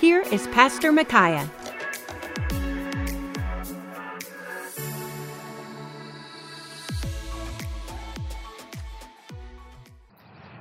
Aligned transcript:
here 0.00 0.20
is 0.30 0.46
Pastor 0.48 0.92
Micaiah. 0.92 1.50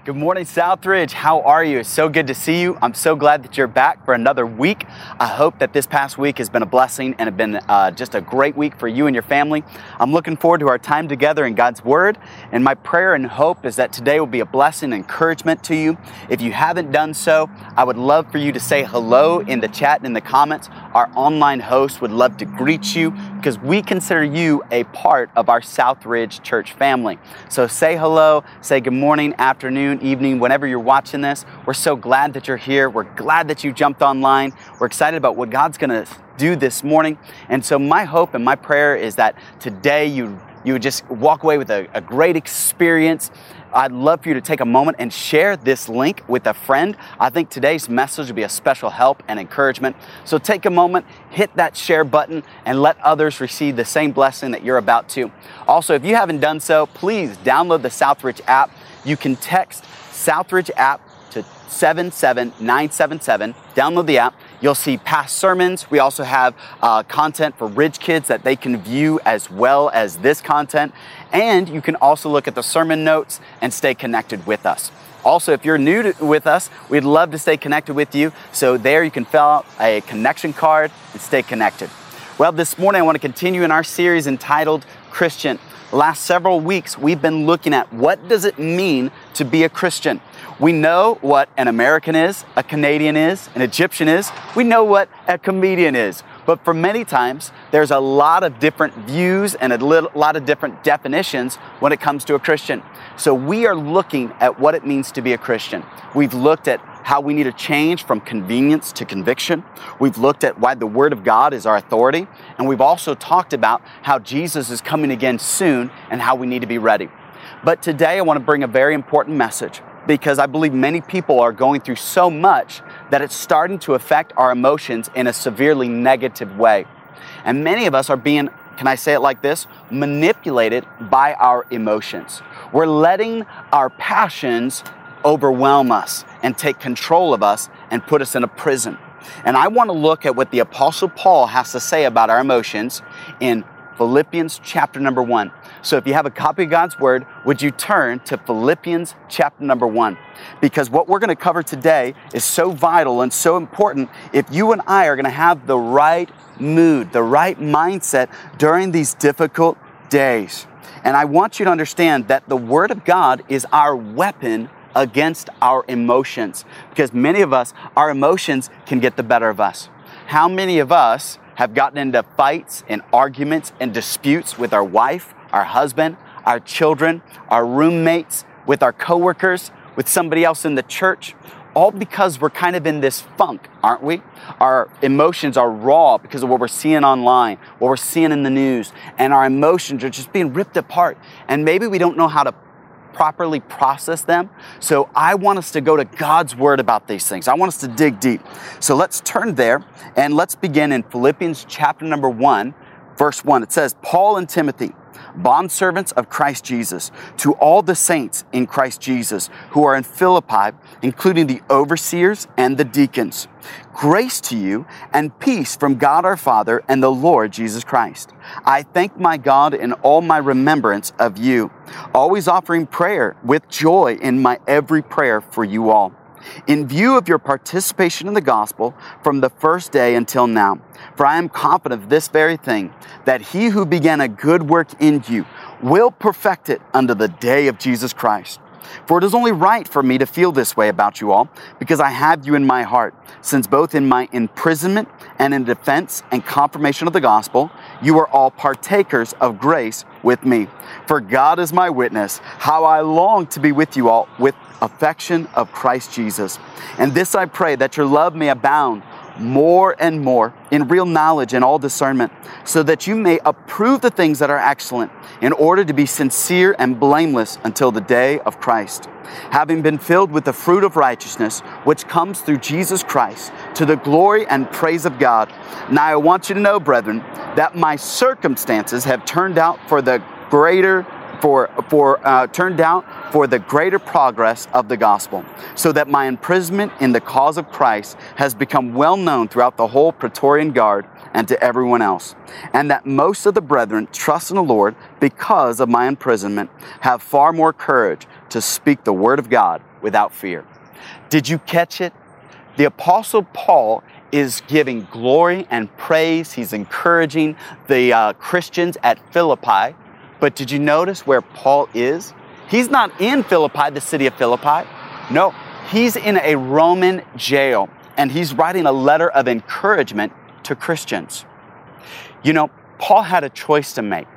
Good 0.06 0.16
morning, 0.16 0.46
Southridge. 0.46 1.14
How 1.14 1.42
are 1.42 1.64
you? 1.64 1.80
It's 1.80 1.90
so 1.90 2.10
good 2.10 2.28
to 2.28 2.36
see 2.36 2.62
you. 2.62 2.78
I'm 2.80 2.94
so 2.94 3.16
glad 3.16 3.42
that 3.42 3.58
you're 3.58 3.66
back 3.66 4.06
for 4.06 4.14
another 4.14 4.46
week. 4.46 4.86
I 5.20 5.26
hope 5.26 5.58
that 5.58 5.74
this 5.74 5.88
past 5.88 6.20
week 6.20 6.38
has 6.38 6.48
been 6.48 6.62
a 6.62 6.68
blessing 6.68 7.16
and 7.18 7.22
have 7.22 7.36
been 7.36 7.56
uh, 7.56 7.90
just 7.90 8.14
a 8.14 8.22
great 8.22 8.56
week 8.56 8.78
for 8.78 8.88
you 8.88 9.08
and 9.08 9.16
your 9.16 9.24
family. 9.24 9.64
I'm 10.00 10.14
looking 10.14 10.38
forward 10.38 10.60
to 10.60 10.68
our 10.68 10.78
time 10.78 11.08
together 11.08 11.44
in 11.44 11.56
God's 11.56 11.84
Word, 11.84 12.20
and 12.52 12.64
my 12.64 12.76
prayer 12.76 13.16
and 13.16 13.26
hope 13.26 13.66
is 13.66 13.78
that 13.78 13.92
today 13.92 14.20
will 14.20 14.28
be 14.28 14.42
a 14.42 14.46
blessing 14.46 14.94
and 14.94 15.02
encouragement 15.02 15.64
to 15.64 15.76
you. 15.76 15.98
If 16.30 16.40
you 16.40 16.52
haven't 16.52 16.92
done 16.92 17.16
so, 17.16 17.50
I 17.76 17.84
would 17.84 17.98
love 17.98 18.32
for 18.32 18.38
you 18.38 18.52
to 18.52 18.60
say 18.60 18.84
hello 18.84 19.40
in 19.40 19.60
the 19.60 19.70
chat 19.70 20.02
and 20.02 20.06
in 20.06 20.14
the 20.14 20.22
comments. 20.22 20.70
Our 20.94 21.10
online 21.16 21.62
host 21.62 22.00
would 22.02 22.12
love 22.12 22.38
to 22.38 22.46
greet 22.46 22.96
you 22.96 23.10
because 23.38 23.58
we 23.58 23.82
consider 23.82 24.24
you 24.24 24.62
a 24.70 24.84
part 24.84 25.32
of 25.36 25.50
our 25.50 25.62
Southridge 25.62 26.44
Church 26.44 26.74
family. 26.74 27.18
So 27.50 27.66
say 27.66 27.98
hello, 27.98 28.44
say 28.62 28.82
good 28.82 28.94
morning, 28.94 29.34
afternoon 29.40 29.95
afternoon, 29.96 30.12
evening, 30.12 30.40
whenever 30.40 30.68
you're 30.68 30.80
watching 30.80 31.22
this. 31.22 31.46
We're 31.66 31.74
so 31.74 31.96
glad 31.96 32.34
that 32.34 32.48
you're 32.48 32.58
here. 32.58 32.90
We're 32.90 33.04
glad 33.16 33.48
that 33.48 33.64
you 33.64 33.74
jumped 33.74 34.02
online. 34.02 34.54
We're 34.80 34.88
excited 34.88 35.18
about 35.18 35.36
what 35.36 35.50
God's 35.50 35.78
going 35.78 35.90
to 35.90 36.08
do 36.38 36.56
this 36.56 36.84
morning. 36.84 37.18
And 37.50 37.64
so, 37.64 37.80
my 37.80 38.04
hope 38.04 38.34
and 38.34 38.44
my 38.44 38.56
prayer 38.56 38.96
is 38.96 39.16
that 39.16 39.36
today 39.60 40.08
you 40.08 40.40
you 40.64 40.74
would 40.74 40.82
just 40.82 41.08
walk 41.12 41.44
away 41.44 41.60
with 41.60 41.70
a, 41.70 41.88
a 41.94 42.02
great 42.02 42.36
experience 42.36 43.30
I'd 43.76 43.92
love 43.92 44.24
for 44.24 44.30
you 44.30 44.36
to 44.36 44.42
take 44.42 44.62
a 44.62 44.66
moment 44.66 44.98
and 45.00 45.12
share 45.12 45.58
this 45.58 45.90
link 45.90 46.24
with 46.30 46.48
a 46.48 46.54
friend. 46.54 46.96
I 47.20 47.30
think 47.30 47.50
today's 47.50 47.90
message 47.90 48.28
will 48.28 48.36
be 48.36 48.44
a 48.44 48.50
special 48.50 48.90
help 48.90 49.22
and 49.28 49.38
encouragement. 49.38 49.98
So 50.24 50.38
take 50.38 50.66
a 50.66 50.70
moment, 50.70 51.06
hit 51.30 51.54
that 51.58 51.76
share 51.76 52.06
button, 52.06 52.44
and 52.66 52.82
let 52.82 52.98
others 53.02 53.42
receive 53.42 53.76
the 53.76 53.84
same 53.84 54.14
blessing 54.14 54.52
that 54.52 54.64
you're 54.64 54.78
about 54.78 55.10
to. 55.10 55.30
Also, 55.68 55.94
if 55.94 56.06
you 56.06 56.16
haven't 56.16 56.40
done 56.40 56.62
so, 56.62 56.86
please 56.86 57.36
download 57.40 57.82
the 57.82 57.90
Southridge 57.90 58.40
app. 58.48 58.72
You 59.06 59.16
can 59.16 59.36
text 59.36 59.84
Southridge 60.12 60.72
app 60.76 61.02
to 61.32 61.44
77977. 61.68 63.54
Download 63.76 64.06
the 64.06 64.18
app. 64.18 64.34
You'll 64.62 64.76
see 64.76 64.98
past 64.98 65.38
sermons. 65.38 65.92
We 65.92 66.00
also 66.00 66.24
have 66.24 66.56
uh, 66.82 67.04
content 67.04 67.58
for 67.58 67.68
Ridge 67.68 68.00
kids 68.00 68.28
that 68.30 68.44
they 68.44 68.56
can 68.56 68.78
view 68.78 69.20
as 69.26 69.52
well 69.52 69.90
as 69.90 70.18
this 70.18 70.42
content. 70.42 70.94
And 71.32 71.70
you 71.70 71.82
can 71.82 71.96
also 71.98 72.30
look 72.30 72.48
at 72.48 72.56
the 72.56 72.64
sermon 72.64 73.04
notes 73.04 73.40
and 73.62 73.74
stay 73.74 73.94
connected 73.94 74.48
with 74.48 74.66
us. 74.66 74.92
Also, 75.24 75.54
if 75.54 75.66
you're 75.66 75.78
new 75.78 76.04
to, 76.04 76.26
with 76.26 76.48
us, 76.48 76.70
we'd 76.90 77.04
love 77.04 77.32
to 77.32 77.38
stay 77.38 77.58
connected 77.58 77.96
with 77.96 78.16
you. 78.16 78.32
So 78.52 78.78
there 78.78 79.04
you 79.04 79.12
can 79.12 79.26
fill 79.26 79.42
out 79.42 79.66
a 79.80 80.02
connection 80.02 80.54
card 80.54 80.92
and 81.14 81.22
stay 81.22 81.42
connected. 81.42 81.90
Well, 82.38 82.52
this 82.52 82.78
morning 82.78 83.02
I 83.02 83.04
want 83.04 83.16
to 83.16 83.20
continue 83.20 83.64
in 83.64 83.72
our 83.72 83.84
series 83.84 84.28
entitled 84.28 84.86
Christian. 85.10 85.58
Last 85.96 86.26
several 86.26 86.60
weeks 86.60 86.98
we've 86.98 87.22
been 87.22 87.46
looking 87.46 87.74
at 87.74 87.94
what 87.94 88.28
does 88.28 88.44
it 88.44 88.60
mean 88.60 89.12
to 89.36 89.46
be 89.46 89.64
a 89.64 89.70
Christian. 89.70 90.20
We 90.60 90.74
know 90.74 91.18
what 91.22 91.48
an 91.56 91.70
American 91.70 92.18
is, 92.18 92.44
a 92.58 92.64
Canadian 92.64 93.16
is, 93.16 93.48
an 93.56 93.62
Egyptian 93.62 94.10
is. 94.10 94.30
We 94.58 94.66
know 94.66 94.84
what 94.84 95.08
a 95.26 95.38
comedian 95.38 95.96
is. 95.96 96.22
But 96.46 96.66
for 96.66 96.74
many 96.74 97.06
times, 97.06 97.54
there's 97.72 97.92
a 97.92 98.00
lot 98.00 98.44
of 98.44 98.60
different 98.60 98.94
views 99.08 99.56
and 99.56 99.72
a 99.72 99.78
little, 99.78 100.12
lot 100.16 100.36
of 100.36 100.46
different 100.46 100.84
definitions 100.84 101.56
when 101.80 101.94
it 101.94 102.02
comes 102.02 102.26
to 102.26 102.36
a 102.36 102.40
Christian. 102.40 102.84
So 103.16 103.34
we 103.34 103.66
are 103.66 103.74
looking 103.74 104.34
at 104.42 104.60
what 104.60 104.76
it 104.76 104.86
means 104.86 105.14
to 105.14 105.22
be 105.22 105.32
a 105.32 105.38
Christian. 105.38 105.82
We've 106.14 106.34
looked 106.34 106.68
at 106.68 106.82
how 107.06 107.22
we 107.22 107.36
need 107.36 107.44
to 107.44 107.54
change 107.54 108.04
from 108.04 108.20
convenience 108.20 108.92
to 108.92 109.06
conviction. 109.06 109.64
We've 110.00 110.18
looked 110.18 110.44
at 110.44 110.60
why 110.60 110.74
the 110.74 110.88
Word 110.88 111.14
of 111.14 111.24
God 111.24 111.54
is 111.54 111.68
our 111.68 111.78
authority. 111.78 112.26
And 112.58 112.68
we've 112.68 112.82
also 112.82 113.14
talked 113.14 113.54
about 113.54 113.84
how 114.02 114.18
Jesus 114.18 114.72
is 114.72 114.82
coming 114.82 115.12
again 115.12 115.38
soon 115.38 115.92
and 116.10 116.20
how 116.20 116.34
we 116.34 116.48
need 116.48 116.62
to 116.62 116.68
be 116.68 116.80
ready. 116.80 117.10
But 117.64 117.84
today 117.84 118.18
I 118.18 118.22
want 118.22 118.40
to 118.40 118.44
bring 118.44 118.64
a 118.64 118.68
very 118.68 118.96
important 118.96 119.38
message 119.38 119.82
because 120.08 120.40
I 120.40 120.48
believe 120.48 120.74
many 120.74 121.00
people 121.00 121.40
are 121.42 121.52
going 121.52 121.82
through 121.82 121.98
so 121.98 122.32
much 122.32 122.82
that 123.12 123.22
it's 123.22 123.36
starting 123.36 123.78
to 123.80 123.94
affect 123.94 124.34
our 124.36 124.52
emotions 124.52 125.08
in 125.14 125.28
a 125.28 125.34
severely 125.34 125.88
negative 125.88 126.58
way. 126.58 126.86
And 127.44 127.64
many 127.64 127.86
of 127.86 127.94
us 127.94 128.10
are 128.10 128.18
being, 128.18 128.50
can 128.78 128.88
I 128.88 128.96
say 128.96 129.14
it 129.14 129.20
like 129.20 129.44
this, 129.44 129.68
manipulated 129.92 130.88
by 131.00 131.36
our 131.36 131.68
emotions. 131.70 132.42
We're 132.74 132.88
letting 132.88 133.46
our 133.72 133.92
passions 133.92 134.84
overwhelm 135.26 135.92
us 135.92 136.24
and 136.44 136.58
take 136.58 136.80
control 136.80 137.34
of 137.34 137.44
us 137.44 137.68
and 137.90 138.06
put 138.06 138.22
us 138.22 138.36
in 138.36 138.44
a 138.44 138.48
prison. 138.48 138.98
And 139.44 139.58
I 139.58 139.68
want 139.68 139.90
to 139.90 139.94
look 139.94 140.26
at 140.26 140.36
what 140.36 140.52
the 140.52 140.60
Apostle 140.60 141.10
Paul 141.10 141.48
has 141.48 141.72
to 141.72 141.80
say 141.80 142.06
about 142.06 142.30
our 142.30 142.40
emotions 142.40 143.02
in 143.40 143.66
Philippians 143.98 144.60
chapter 144.64 145.00
number 145.00 145.24
one. 145.24 145.52
So 145.82 145.98
if 145.98 146.06
you 146.06 146.14
have 146.14 146.26
a 146.26 146.32
copy 146.32 146.64
of 146.64 146.70
God's 146.70 147.00
Word, 147.00 147.26
would 147.46 147.62
you 147.62 147.72
turn 147.72 148.20
to 148.22 148.38
Philippians 148.38 149.16
chapter 149.30 149.64
number 149.64 149.88
one? 149.88 150.18
Because 150.62 150.90
what 150.90 151.08
we're 151.08 151.20
going 151.20 151.30
to 151.30 151.36
cover 151.36 151.64
today 151.64 152.14
is 152.34 152.44
so 152.44 152.72
vital 152.72 153.22
and 153.22 153.32
so 153.32 153.58
important 153.58 154.10
if 154.34 154.46
you 154.52 154.74
and 154.74 154.82
I 154.86 155.08
are 155.08 155.16
going 155.16 155.26
to 155.26 155.30
have 155.30 155.66
the 155.66 155.80
right 155.80 156.30
mood, 156.60 157.14
the 157.14 157.24
right 157.24 157.58
mindset 157.58 158.30
during 158.58 158.92
these 158.92 159.14
difficult 159.14 159.78
days. 160.10 160.68
And 161.04 161.16
I 161.16 161.26
want 161.26 161.60
you 161.60 161.66
to 161.66 161.72
understand 161.72 162.28
that 162.28 162.50
the 162.50 162.58
Word 162.58 162.92
of 162.92 163.06
God 163.06 163.44
is 163.48 163.66
our 163.72 163.96
weapon 163.96 164.70
against 164.96 165.50
our 165.62 165.86
emotions. 165.88 166.66
Because 166.90 167.14
many 167.14 167.42
of 167.42 167.54
us, 167.54 167.74
our 167.96 168.10
emotions 168.10 168.70
can 168.86 169.00
get 169.00 169.18
the 169.18 169.24
better 169.24 169.50
of 169.50 169.60
us. 169.60 169.90
How 170.28 170.48
many 170.48 170.80
of 170.80 170.92
us 170.92 171.38
have 171.56 171.74
gotten 171.74 171.98
into 171.98 172.24
fights 172.24 172.84
and 172.88 173.02
arguments 173.14 173.72
and 173.80 173.94
disputes 173.94 174.58
with 174.58 174.74
our 174.74 174.84
wife, 174.84 175.34
our 175.52 175.64
husband, 175.64 176.18
our 176.46 176.60
children, 176.60 177.22
our 177.50 177.66
roommates, 177.66 178.46
with 178.66 178.84
our 178.84 178.94
coworkers, 178.94 179.72
with 179.96 180.08
somebody 180.08 180.44
else 180.44 180.66
in 180.66 180.76
the 180.76 180.84
church, 180.84 181.36
all 181.74 181.92
because 181.92 182.40
we're 182.40 182.50
kind 182.50 182.76
of 182.76 182.88
in 182.88 183.02
this 183.02 183.22
funk, 183.38 183.68
aren't 183.84 184.02
we? 184.02 184.22
Our 184.60 184.90
emotions 185.02 185.58
are 185.58 185.70
raw 185.70 186.18
because 186.18 186.42
of 186.42 186.50
what 186.50 186.60
we're 186.60 186.68
seeing 186.70 187.04
online, 187.04 187.58
what 187.80 187.90
we're 187.90 187.98
seeing 187.98 188.32
in 188.32 188.44
the 188.44 188.50
news, 188.50 188.94
and 189.18 189.34
our 189.34 189.46
emotions 189.46 190.04
are 190.04 190.10
just 190.10 190.32
being 190.32 190.54
ripped 190.54 190.78
apart. 190.78 191.18
And 191.48 191.66
maybe 191.66 191.86
we 191.86 191.98
don't 191.98 192.18
know 192.18 192.30
how 192.30 192.44
to 192.44 192.54
properly 193.16 193.62
process 193.62 194.22
them. 194.22 194.50
So 194.82 195.10
I 195.16 195.36
want 195.36 195.58
us 195.58 195.72
to 195.72 195.82
go 195.82 195.96
to 195.96 196.04
God's 196.04 196.56
word 196.56 196.82
about 196.82 197.08
these 197.08 197.28
things. 197.28 197.48
I 197.48 197.54
want 197.56 197.70
us 197.70 197.78
to 197.80 197.88
dig 197.88 198.20
deep. 198.20 198.42
So 198.82 198.96
let's 198.96 199.22
turn 199.22 199.56
there 199.56 199.84
and 200.18 200.36
let's 200.36 200.54
begin 200.54 200.92
in 200.92 201.02
Philippians 201.02 201.66
chapter 201.68 202.06
number 202.06 202.30
1, 202.30 202.76
verse 203.18 203.44
1. 203.44 203.64
It 203.64 203.72
says, 203.72 203.96
Paul 204.02 204.38
and 204.38 204.48
Timothy, 204.48 204.92
bondservants 205.38 206.14
of 206.14 206.30
Christ 206.30 206.64
Jesus, 206.64 207.12
to 207.38 207.54
all 207.54 207.82
the 207.82 207.96
saints 207.96 208.44
in 208.52 208.68
Christ 208.68 209.02
Jesus 209.02 209.50
who 209.72 209.84
are 209.84 209.96
in 209.96 210.04
Philippi, 210.04 210.76
including 211.02 211.48
the 211.48 211.62
overseers 211.70 212.48
and 212.58 212.78
the 212.78 212.86
deacons. 212.86 213.48
Grace 213.94 214.40
to 214.42 214.58
you 214.58 214.86
and 215.14 215.38
peace 215.40 215.76
from 215.76 215.96
God 215.96 216.26
our 216.26 216.38
Father 216.38 216.84
and 216.88 217.02
the 217.02 217.12
Lord 217.12 217.52
Jesus 217.52 217.84
Christ. 217.84 218.32
I 218.66 218.84
thank 218.84 219.18
my 219.18 219.38
God 219.38 219.74
in 219.74 219.94
all 219.94 220.22
my 220.22 220.38
remembrance 220.38 221.14
of 221.20 221.38
you, 221.38 221.72
always 222.14 222.48
offering 222.48 222.86
prayer 222.86 223.36
with 223.44 223.68
joy 223.70 224.18
in 224.22 224.42
my 224.42 224.60
every 224.68 225.02
prayer 225.02 225.42
for 225.42 225.64
you 225.64 225.90
all 225.90 226.14
in 226.68 226.88
view 226.88 227.18
of 227.18 227.28
your 227.28 227.40
participation 227.40 228.28
in 228.28 228.34
the 228.34 228.42
gospel 228.42 228.94
from 229.24 229.42
the 229.42 229.50
first 229.50 229.92
day 229.92 230.16
until 230.16 230.48
now. 230.48 230.80
For 231.16 231.26
I 231.26 231.38
am 231.38 231.50
confident 231.50 232.04
of 232.04 232.10
this 232.10 232.28
very 232.28 232.58
thing, 232.58 232.94
that 233.26 233.42
he 233.42 233.70
who 233.70 233.86
began 233.86 234.22
a 234.22 234.28
good 234.28 234.70
work 234.70 234.88
in 235.00 235.24
you 235.28 235.46
will 235.82 236.12
perfect 236.12 236.70
it 236.70 236.82
unto 236.94 237.14
the 237.14 237.28
day 237.28 237.68
of 237.68 237.78
Jesus 237.78 238.14
Christ. 238.14 238.60
For 239.08 239.18
it 239.18 239.24
is 239.24 239.34
only 239.34 239.52
right 239.52 239.88
for 239.88 240.04
me 240.04 240.18
to 240.20 240.26
feel 240.26 240.52
this 240.52 240.78
way 240.78 240.90
about 240.90 241.20
you 241.20 241.32
all, 241.32 241.50
because 241.80 242.00
I 242.00 242.10
have 242.10 242.46
you 242.46 242.54
in 242.56 242.66
my 242.66 242.84
heart, 242.84 243.16
since 243.42 243.66
both 243.66 243.96
in 243.96 244.08
my 244.08 244.30
imprisonment 244.32 245.10
and 245.40 245.54
in 245.54 245.64
defense 245.64 246.24
and 246.32 246.46
confirmation 246.46 247.08
of 247.08 247.14
the 247.14 247.22
gospel, 247.22 247.72
you 248.02 248.20
are 248.20 248.28
all 248.30 248.52
partakers 248.52 249.34
of 249.42 249.60
grace 249.60 250.06
with 250.24 250.46
me. 250.46 250.68
For 251.08 251.20
God 251.20 251.60
is 251.60 251.74
my 251.74 251.90
witness, 251.90 252.40
how 252.44 252.84
I 252.84 253.02
long 253.02 253.48
to 253.48 253.60
be 253.60 253.72
with 253.72 253.98
you 253.98 254.10
all 254.10 254.28
with 254.38 254.56
affection 254.82 255.48
of 255.56 255.72
Christ 255.72 256.14
Jesus. 256.14 256.60
And 257.00 257.14
this 257.14 257.34
I 257.34 257.46
pray 257.46 257.76
that 257.76 257.98
your 257.98 258.06
love 258.06 258.36
may 258.36 258.50
abound 258.50 259.02
more 259.40 259.96
and 260.00 260.22
more 260.22 260.54
in 260.72 260.88
real 260.88 261.06
knowledge 261.06 261.54
and 261.54 261.64
all 261.64 261.80
discernment, 261.80 262.32
so 262.64 262.84
that 262.84 263.08
you 263.08 263.16
may 263.16 263.40
approve 263.46 264.02
the 264.02 264.10
things 264.10 264.40
that 264.40 264.50
are 264.50 264.58
excellent, 264.58 265.12
in 265.42 265.52
order 265.54 265.84
to 265.84 265.94
be 265.94 266.06
sincere 266.06 266.76
and 266.80 267.00
blameless 267.00 267.58
until 267.64 267.92
the 267.92 268.02
day 268.02 268.40
of 268.40 268.60
Christ, 268.60 269.10
having 269.52 269.82
been 269.82 269.98
filled 269.98 270.32
with 270.32 270.46
the 270.46 270.54
fruit 270.54 270.84
of 270.84 270.96
righteousness, 270.96 271.60
which 271.84 272.08
comes 272.08 272.42
through 272.42 272.58
Jesus 272.58 273.04
Christ, 273.04 273.52
to 273.76 273.86
the 273.86 273.98
glory 273.98 274.48
and 274.48 274.72
praise 274.72 275.06
of 275.06 275.20
God. 275.20 275.50
Now 275.92 276.06
I 276.06 276.16
want 276.16 276.50
you 276.50 276.56
to 276.56 276.62
know, 276.62 276.80
brethren, 276.80 277.20
that 277.56 277.76
my 277.76 277.96
circumstances 277.96 279.04
have 279.04 279.26
turned 279.26 279.58
out 279.58 279.80
for 279.90 280.02
the 280.02 280.24
greater 280.50 281.06
for, 281.42 281.70
for 281.90 282.26
uh, 282.26 282.48
turned 282.48 282.82
out 282.82 283.06
for 283.32 283.48
the 283.48 283.60
greater 283.60 284.00
progress 284.00 284.68
of 284.74 284.88
the 284.88 284.98
gospel, 284.98 285.44
so 285.76 285.92
that 285.92 286.08
my 286.08 286.26
imprisonment 286.26 286.92
in 287.00 287.12
the 287.12 287.22
cause 287.22 287.58
of 287.58 287.70
Christ 287.72 288.18
has 288.36 288.54
become 288.56 288.94
well 288.94 289.18
known 289.18 289.48
throughout 289.48 289.78
the 289.78 289.88
whole 289.88 290.12
Praetorian 290.12 290.72
Guard 290.72 291.06
and 291.34 291.48
to 291.48 291.62
everyone 291.62 292.02
else, 292.02 292.36
and 292.74 292.90
that 292.90 293.06
most 293.06 293.46
of 293.46 293.54
the 293.54 293.62
brethren 293.62 294.08
trust 294.12 294.52
in 294.52 294.56
the 294.56 294.64
Lord 294.64 294.96
because 295.20 295.80
of 295.80 295.90
my 295.90 296.08
imprisonment, 296.08 296.70
have 297.02 297.22
far 297.22 297.52
more 297.52 297.74
courage 297.74 298.26
to 298.50 298.62
speak 298.62 299.04
the 299.04 299.14
word 299.14 299.40
of 299.40 299.50
God 299.50 299.82
without 300.02 300.34
fear. 300.34 300.66
Did 301.30 301.50
you 301.50 301.60
catch 301.60 302.00
it? 302.00 302.14
The 302.78 302.86
Apostle 302.86 303.44
Paul 303.54 304.04
is 304.32 304.62
giving 304.68 305.08
glory 305.12 305.68
and 305.70 305.96
praise. 305.98 306.54
He's 306.54 306.74
encouraging 306.74 307.56
the 307.88 308.12
uh, 308.12 308.34
Christians 308.34 308.98
at 309.04 309.18
Philippi 309.34 309.96
but 310.40 310.56
did 310.56 310.72
you 310.72 310.80
notice 310.80 311.26
where 311.26 311.42
Paul 311.42 311.90
is? 311.94 312.34
He's 312.68 312.90
not 312.90 313.22
in 313.22 313.44
Philippi, 313.44 313.90
the 313.92 314.02
city 314.02 314.26
of 314.26 314.36
Philippi. 314.36 314.88
No, 315.32 315.54
he's 315.92 316.16
in 316.16 316.38
a 316.38 316.56
Roman 316.56 317.24
jail 317.36 317.90
and 318.18 318.32
he's 318.32 318.54
writing 318.54 318.86
a 318.86 318.92
letter 318.92 319.30
of 319.30 319.48
encouragement 319.48 320.34
to 320.64 320.76
Christians. 320.76 321.46
You 322.44 322.54
know, 322.54 322.70
Paul 322.98 323.24
had 323.24 323.44
a 323.44 323.50
choice 323.50 323.94
to 323.94 324.02
make. 324.02 324.28